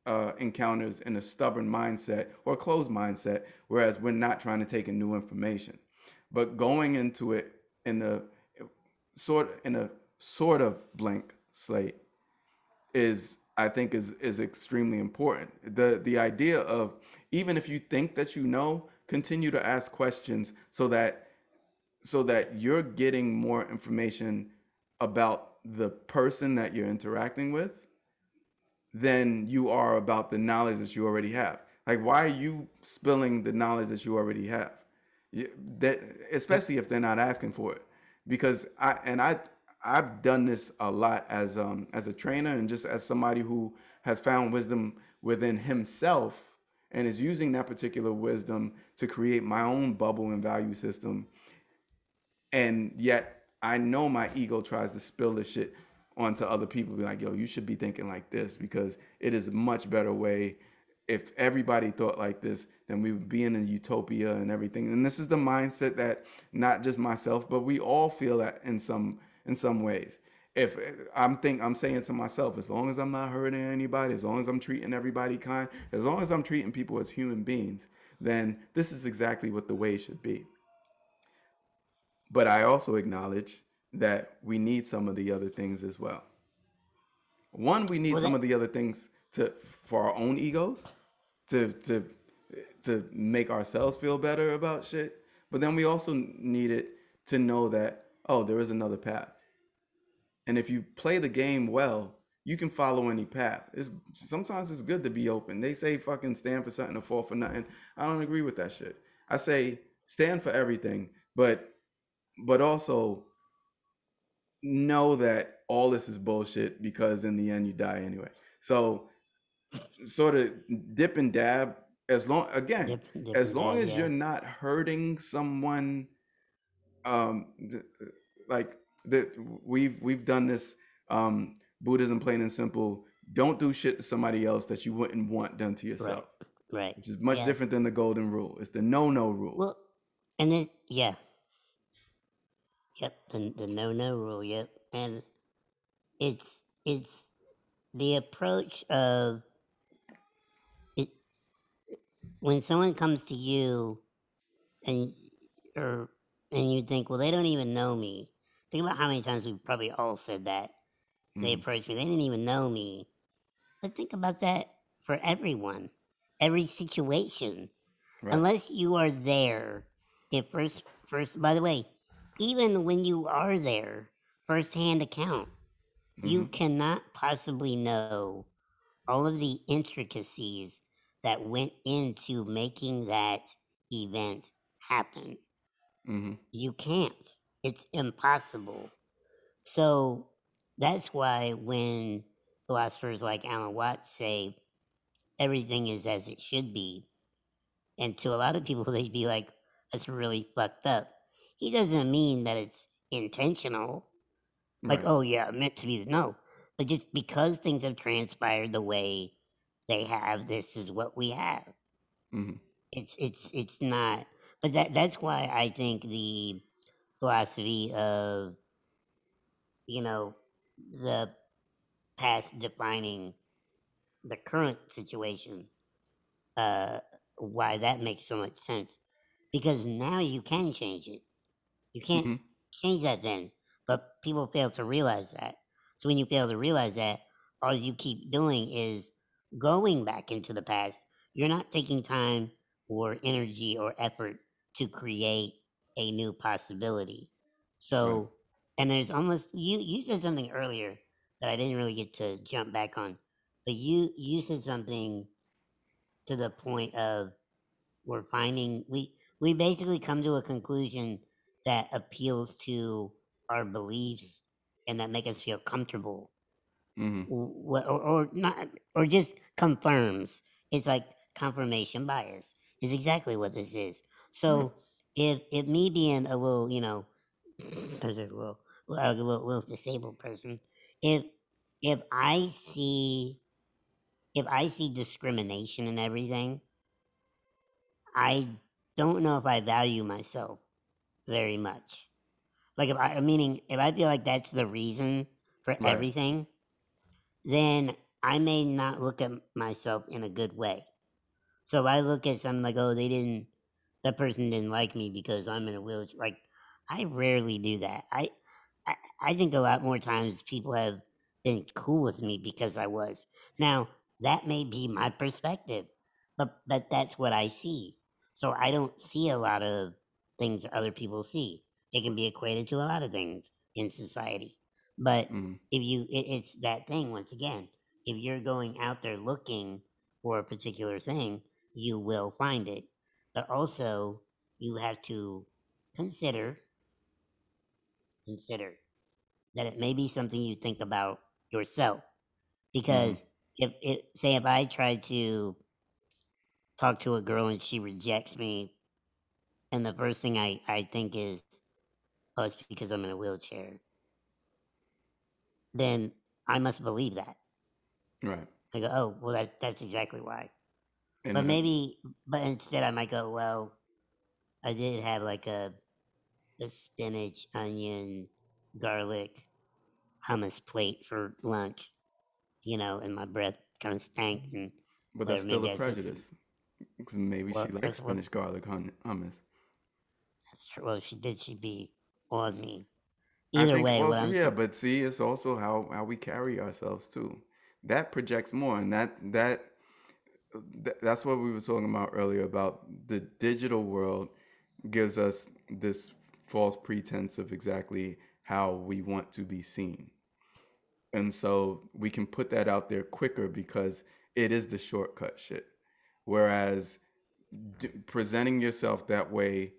[0.04, 4.88] uh, encounters in a stubborn mindset or closed mindset, whereas we're not trying to take
[4.88, 5.78] in new information.
[6.32, 8.22] But going into it in a
[9.14, 11.96] sort in a sort of blank slate
[12.94, 15.50] is I think is is extremely important.
[15.76, 16.94] The the idea of
[17.30, 21.28] even if you think that you know, continue to ask questions so that
[22.02, 24.50] so that you're getting more information
[25.00, 27.72] about the person that you're interacting with
[28.94, 31.62] than you are about the knowledge that you already have.
[31.86, 34.72] Like why are you spilling the knowledge that you already have?
[35.78, 37.82] That especially if they're not asking for it.
[38.26, 39.40] Because I and I
[39.84, 43.74] I've done this a lot as um as a trainer and just as somebody who
[44.02, 46.34] has found wisdom within himself
[46.90, 51.26] and is using that particular wisdom to create my own bubble and value system
[52.52, 55.74] and yet I know my ego tries to spill this shit
[56.16, 56.96] onto other people.
[56.96, 60.12] Be like, yo, you should be thinking like this because it is a much better
[60.12, 60.56] way.
[61.12, 64.90] If everybody thought like this, then we would be in a utopia and everything.
[64.92, 68.78] And this is the mindset that not just myself, but we all feel that in
[68.78, 70.18] some in some ways.
[70.54, 70.78] If
[71.14, 74.40] I'm think I'm saying to myself, as long as I'm not hurting anybody, as long
[74.40, 77.88] as I'm treating everybody kind, as long as I'm treating people as human beings,
[78.18, 80.46] then this is exactly what the way should be.
[82.30, 86.22] But I also acknowledge that we need some of the other things as well.
[87.50, 89.52] One, we need Well, some of the other things to
[89.84, 90.86] for our own egos,
[91.52, 92.04] to to
[92.84, 95.18] to make ourselves feel better about shit.
[95.50, 96.88] But then we also need it
[97.26, 99.28] to know that oh, there is another path.
[100.46, 103.62] And if you play the game well, you can follow any path.
[103.74, 105.60] It's sometimes it's good to be open.
[105.60, 107.66] They say fucking stand for something or fall for nothing.
[107.96, 108.96] I don't agree with that shit.
[109.28, 111.74] I say stand for everything, but
[112.46, 113.24] but also
[114.62, 118.30] know that all this is bullshit because in the end you die anyway.
[118.60, 119.08] So
[120.06, 120.50] sort of
[120.94, 121.76] dip and dab
[122.08, 123.98] as long again dip, dip as long dab, as yeah.
[123.98, 126.06] you're not hurting someone
[127.04, 127.84] um th-
[128.48, 129.30] like that
[129.64, 130.74] we've we've done this
[131.10, 135.56] um buddhism plain and simple don't do shit to somebody else that you wouldn't want
[135.56, 136.24] done to yourself
[136.72, 136.96] Right.
[136.96, 137.44] which is much Yeah.
[137.44, 139.76] different than the golden rule it's the no no rule Well,
[140.38, 141.14] and then yeah.
[142.96, 143.14] Yep.
[143.30, 144.44] The the no no rule.
[144.44, 144.68] Yep.
[144.92, 145.22] And
[146.20, 147.26] it's it's
[147.94, 149.42] the approach of
[152.42, 154.02] when someone comes to you
[154.86, 155.14] and
[155.76, 156.10] or
[156.52, 158.30] and you think, well, they don't even know me,
[158.70, 160.70] think about how many times we've probably all said that.
[161.40, 163.08] They hmm approached me, they didn't even know me.
[163.80, 164.66] But think about that
[165.02, 165.90] for everyone,
[166.40, 167.70] every situation.
[168.22, 168.44] Right.
[168.44, 169.84] Unless you are there,
[170.30, 171.86] if first, first, by the way,
[172.38, 174.10] even when you are there,
[174.46, 175.48] firsthand account,
[176.22, 178.32] you hmm cannot possibly know
[178.96, 180.80] all of the intricacies
[181.22, 183.54] that went into making that
[183.92, 185.38] event happen.
[186.06, 187.36] hmm You can't.
[187.64, 188.90] It's impossible.
[189.64, 190.30] So
[190.78, 192.24] that's why when
[192.66, 194.56] philosophers like Alan Watts say
[195.38, 197.08] everything is as it should be,
[197.98, 199.52] and to a lot of people they'd be like,
[199.92, 201.10] that's really fucked up.
[201.58, 204.08] He doesn't mean that it's intentional.
[204.88, 205.06] Like, Right.
[205.06, 206.36] oh yeah, meant to be no.
[206.78, 209.34] But just because things have transpired the way
[209.92, 211.74] they have, this is what we have.
[212.32, 212.58] hmm
[212.92, 214.26] It's it's it's not
[214.60, 216.62] but that that's why I think the
[217.20, 218.56] philosophy of,
[219.86, 220.34] you know,
[220.90, 221.34] the
[222.18, 223.34] past defining
[224.24, 225.68] the current situation,
[226.56, 227.00] uh
[227.38, 228.98] why that makes so much sense.
[229.52, 231.22] Because now you can change it.
[231.94, 233.52] You can't hmm change that then.
[233.86, 235.56] But people fail to realize that.
[235.98, 237.20] So when you fail to realize that,
[237.62, 239.12] all you keep doing is
[239.58, 241.00] going back into the past.
[241.34, 242.52] You're not taking time
[242.88, 244.38] or energy or effort
[244.76, 245.54] to create
[245.96, 247.30] a new possibility.
[248.02, 248.24] Right.
[248.24, 248.32] So,
[248.78, 250.98] and there's almost you you said something earlier
[251.40, 253.18] that I didn't really get to jump back on,
[253.66, 255.28] but you you said something
[256.26, 257.32] to the point of
[258.06, 261.20] we're finding we we basically come to a conclusion
[261.66, 263.12] that appeals to
[263.50, 264.42] our beliefs
[264.88, 266.31] and that make us feel comfortable
[266.96, 273.54] hmm wh- or, or not or just confirms it's like confirmation bias is exactly what
[273.54, 274.02] this is
[274.48, 274.68] Right.
[274.72, 274.74] so
[275.16, 277.06] if if me being a little you know
[278.02, 280.60] as a little, a little, little disabled person
[281.02, 281.24] if
[281.82, 283.40] if i see
[284.34, 286.60] if i see discrimination in everything
[288.14, 288.46] i
[288.96, 290.58] don't know if i value myself
[291.28, 292.08] very much
[292.78, 295.26] like if i meaning if i feel like that's the reason
[295.64, 296.06] for Right.
[296.06, 296.46] everything
[297.44, 300.84] then I may not look at myself in a good way.
[301.64, 303.48] So I look at something like, oh, they didn't,
[304.04, 306.18] that person didn't like me because I'm in a wheelchair.
[306.18, 306.38] Like,
[306.88, 308.04] I rarely do that.
[308.12, 308.30] I,
[308.86, 311.00] I, I think a lot more times people have
[311.44, 313.26] been cool with me because I was.
[313.58, 313.88] Now
[314.20, 315.86] that may be my perspective,
[316.36, 317.96] but but that's what I see.
[318.34, 319.94] So I don't see a lot of
[320.38, 321.64] things other people see.
[321.92, 324.58] It can be equated to a lot of things in society.
[324.98, 327.68] But hmm if you it, it's that thing once again
[328.06, 329.82] if you're going out there looking
[330.22, 331.42] for a particular thing
[331.74, 332.84] you will find it.
[333.34, 334.22] But also
[334.58, 335.46] you have to
[335.94, 336.56] consider
[338.26, 338.74] consider
[339.54, 341.20] that it may be something you think about
[341.50, 342.00] yourself.
[342.88, 343.22] Hmm because
[343.58, 345.56] if it say if i try to
[346.78, 348.74] talk to a girl and she rejects me
[349.72, 351.42] and the first thing i i think is
[352.36, 353.78] oh it's because i'm in a wheelchair
[355.74, 356.12] then
[356.48, 357.36] i must believe that
[358.22, 358.46] Right.
[358.74, 360.50] I go, oh, well, that, that's exactly why.
[361.24, 363.72] And But maybe, but instead I might go, well,
[364.64, 365.74] I did have like a,
[366.60, 368.28] a spinach, onion,
[368.78, 369.46] garlic,
[370.28, 371.92] hummus plate for lunch,
[372.64, 374.56] you know, and my breath kind of stank mm-hmm.
[374.56, 374.72] and
[375.14, 376.34] but that's still a I said some, prejudice.
[377.04, 379.34] 'Cause maybe well, she likes spinach, garlic, hun- hummus.
[380.46, 380.84] that's true.
[380.86, 381.92] Well, she did, she be
[382.30, 382.88] on me.
[383.54, 386.60] Either think, way, what I'm yeah, saying, but see, it's also how how we carry
[386.60, 387.38] ourselves too.
[387.84, 389.64] That projects more, and that that
[390.54, 394.28] uh, th- that's what we were talking about earlier about the digital world
[394.90, 396.12] gives us this
[396.46, 400.10] false pretense of exactly how we want to be seen.
[401.12, 404.02] And so we can put that out there quicker because
[404.34, 405.66] it is the shortcut shit.
[406.24, 406.98] Whereas
[407.78, 409.72] d- presenting yourself that way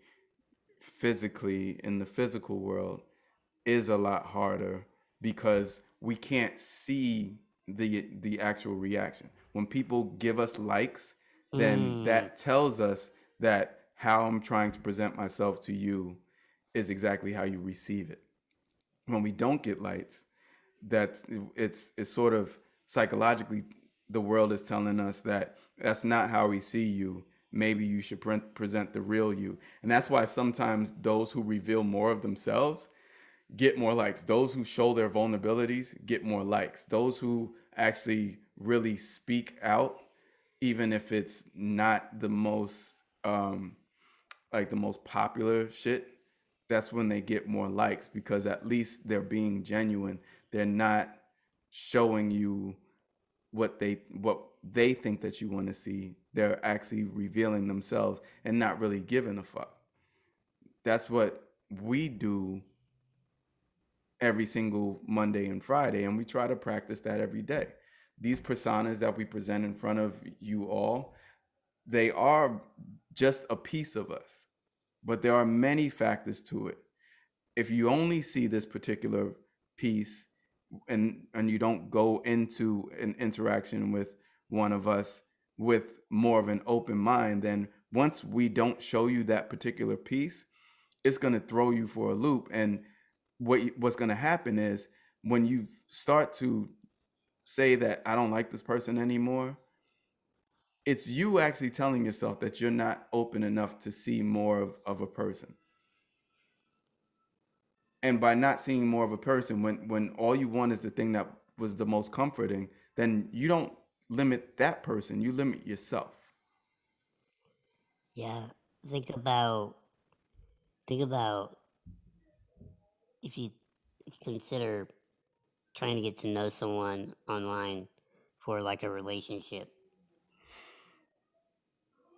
[0.79, 3.01] physically in the physical world
[3.65, 4.85] is a lot harder
[5.21, 7.37] because we can't see
[7.67, 9.29] the the actual reaction.
[9.53, 11.15] When people give us likes,
[11.53, 16.17] then mm, that tells us that how I'm trying to present myself to you
[16.73, 18.21] is exactly how you receive it.
[19.05, 20.25] When we don't get likes,
[20.87, 21.23] that's
[21.55, 22.57] it's it's sort of
[22.87, 23.63] psychologically
[24.09, 28.19] the world is telling us that that's not how we see you maybe you should
[28.19, 32.89] pre- present the real you and that's why sometimes those who reveal more of themselves
[33.55, 38.97] get more likes those who show their vulnerabilities get more likes those who actually really
[38.97, 39.99] speak out
[40.61, 43.75] even if it's not the most um
[44.51, 46.13] like the most popular shit
[46.73, 50.19] that's when they get more likes because at least they're being genuine.
[50.51, 51.15] They're not
[51.69, 52.75] showing you
[53.51, 56.15] what they what they think that you want to see.
[56.33, 59.77] They're actually revealing themselves and not really giving a fuck.
[60.83, 61.43] That's what
[61.81, 62.61] we do
[64.23, 67.67] every single Monday and Friday, and we try to practice that every day.
[68.19, 71.13] These personas that we present in front of you all,
[71.85, 72.61] they are
[73.13, 74.29] just a piece of us,
[75.03, 76.77] but there are many factors to it.
[77.57, 79.33] If you only see this particular
[79.77, 80.25] piece
[80.87, 84.15] and and you don't go into an interaction with
[84.49, 85.21] one of us
[85.57, 90.45] with more of an open mind, then once we don't show you that particular piece,
[91.03, 92.79] it's going to throw you for a loop and
[93.43, 94.87] what what's going to happen is
[95.23, 96.69] when you start to
[97.45, 99.57] say that I don't like this person anymore,
[100.85, 105.01] it's you actually telling yourself that you're not open enough to see more of, of
[105.01, 105.53] a person.
[108.01, 110.89] And by not seeing more of a person, when when all you want is the
[110.89, 113.71] thing that was the most comforting, then you don't
[114.09, 116.11] limit that person, you limit yourself.
[118.15, 118.47] Yeah.
[118.89, 119.75] Think about
[120.87, 121.57] think about
[123.23, 123.49] if you
[124.21, 124.87] consider
[125.75, 127.87] trying to get to know someone online
[128.39, 129.69] for like a relationship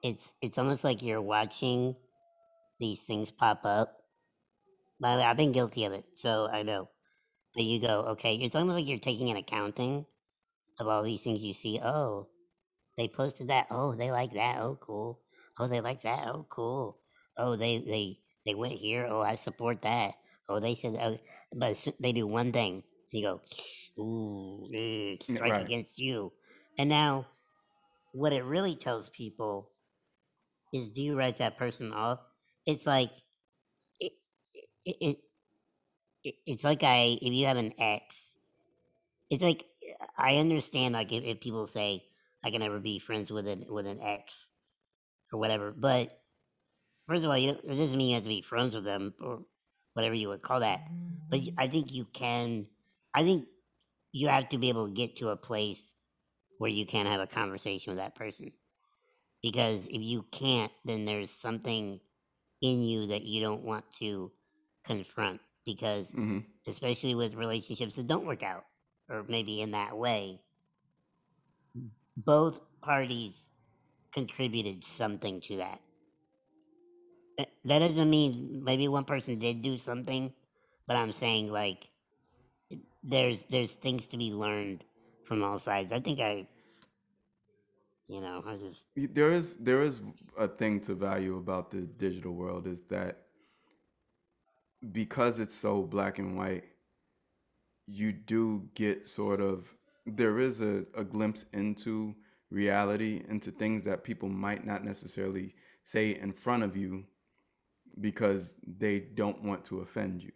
[0.02, 1.96] it's it's almost like you're watching
[2.80, 4.04] these things pop up.
[5.00, 6.90] By the way i've been guilty of it so i know.
[7.54, 10.06] But you go okay it's almost like you're taking an accounting
[10.80, 11.80] of all these things you see.
[11.84, 12.28] Oh
[12.98, 13.68] they posted that.
[13.72, 14.60] Oh they like that.
[14.60, 15.22] Oh cool.
[15.60, 16.28] Oh they like that.
[16.28, 17.00] Oh cool.
[17.38, 19.08] Oh they they they went here.
[19.10, 20.16] Oh i support that
[20.50, 21.18] oh they said oh,
[21.54, 22.84] but they do one thing.
[23.12, 23.42] You go
[24.02, 25.66] ooh eh, strike Right.
[25.66, 26.34] against you.
[26.78, 27.28] And now
[28.14, 29.72] what it really tells people
[30.74, 32.20] is do you write that person off?
[32.66, 33.12] It's like
[34.00, 34.14] it,
[34.86, 35.18] it, it,
[36.24, 38.36] it it's like i if you have an ex
[39.30, 39.66] it's like
[40.18, 42.04] i understand like if, if people say
[42.44, 44.48] i can never be friends with an with an ex
[45.34, 46.22] or whatever but
[47.08, 49.42] first of all you, it doesn't mean you have to be friends with them or
[49.96, 50.82] whatever you would call that.
[51.32, 52.68] But I think you can
[53.16, 53.48] i think
[54.14, 55.96] you have to be able to get to a place
[56.60, 58.52] where you can have a conversation with that person.
[59.44, 62.02] Because if you can't then there's something
[62.62, 64.32] in you that you don't want to
[64.86, 68.66] confront because hmm especially with relationships that don't work out
[69.10, 70.42] or maybe in that way
[72.18, 73.50] both parties
[74.14, 75.82] contributed something to that
[77.38, 80.34] That doesn't mean maybe one person did do something
[80.88, 81.90] but i'm saying like
[83.04, 84.84] there's there's things to be learned
[85.26, 85.92] from all sides.
[85.92, 86.48] I think i
[88.08, 90.02] you know i just There is there is
[90.38, 93.18] a thing to value about the digital world is that
[94.92, 96.66] because it's so black and white,
[97.88, 99.74] you do get sort of
[100.06, 102.16] there is a, a glimpse into
[102.52, 107.06] reality, into things that people might not necessarily say in front of you
[108.02, 110.32] because they don't want to offend you.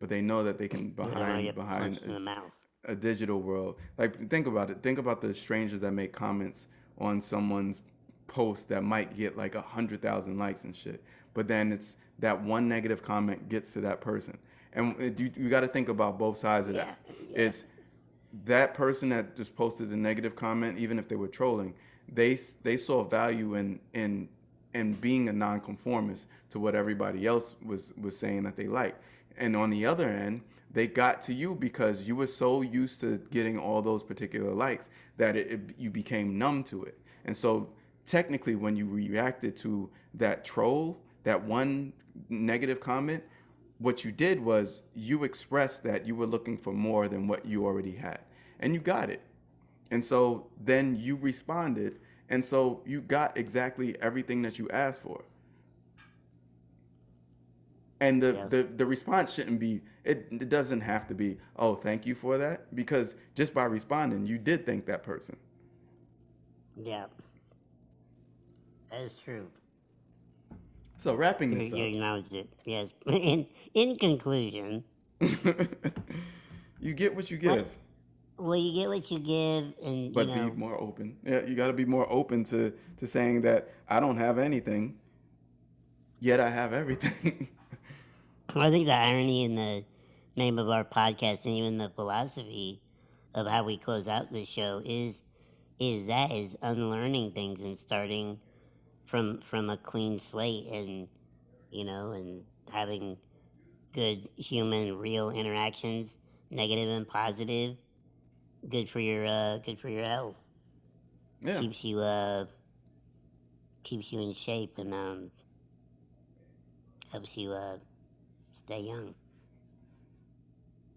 [0.00, 2.20] But they know that they can I don't want to behind behind punched in the
[2.20, 3.76] mouth a digital world.
[3.96, 4.82] Like think about it.
[4.82, 6.66] Think about the strangers that make comments
[6.98, 7.80] on someone's
[8.26, 11.02] post that might get like a hundred thousand likes and shit.
[11.34, 14.38] But then it's that one negative comment gets to that person,
[14.72, 16.98] and you, you got to think about both sides of yeah that.
[17.30, 17.66] yeah It's
[18.44, 21.74] that person that just posted the negative comment, even if they were trolling,
[22.12, 24.28] they they saw value in in
[24.74, 28.96] in being a nonconformist to what everybody else was was saying that they like.
[29.36, 30.42] And on the other end,
[30.72, 34.90] they got to you because you were so used to getting all those particular likes
[35.16, 36.98] that it, it you became numb to it.
[37.24, 37.70] And so
[38.06, 41.92] technically, when you reacted to that troll, that one
[42.28, 43.22] negative comment,
[43.78, 47.64] what you did was you expressed that you were looking for more than what you
[47.64, 48.20] already had
[48.60, 49.22] and you got it
[49.90, 51.96] and so then you responded
[52.28, 55.24] and so you got exactly everything that you asked for.
[58.00, 58.46] And the, yeah.
[58.48, 62.38] the, the response shouldn't be it, it doesn't have to be oh thank you for
[62.38, 65.36] that because just by responding you did thank that person.
[66.76, 67.06] Yeah.
[68.90, 69.48] That is true.
[70.98, 71.90] So wrapping you, this you up.
[71.90, 72.48] acknowledged it.
[72.64, 72.88] Yes.
[73.06, 74.84] In in conclusion.
[76.80, 77.66] You get what you what give
[78.38, 81.16] well you get what you give and you but be more open.
[81.24, 84.96] Yeah you got to be more open to to saying that i don't have anything
[86.20, 87.48] yet i have everything.
[88.56, 89.84] I think the irony in the
[90.34, 92.80] name of our podcast and even the philosophy
[93.34, 95.22] of how we close out the show is
[95.78, 98.40] is that is unlearning things and starting
[99.06, 101.08] from from a clean slate and
[101.70, 103.16] you know and having
[103.92, 106.16] good human, real interactions,
[106.50, 107.76] negative and positive.
[108.66, 110.36] Good for your uh, good for your health.
[111.40, 111.60] Yeah.
[111.60, 112.46] Keeps you uh,
[113.84, 115.30] keeps you in shape and um,
[117.12, 117.76] helps you uh,
[118.54, 119.14] stay young.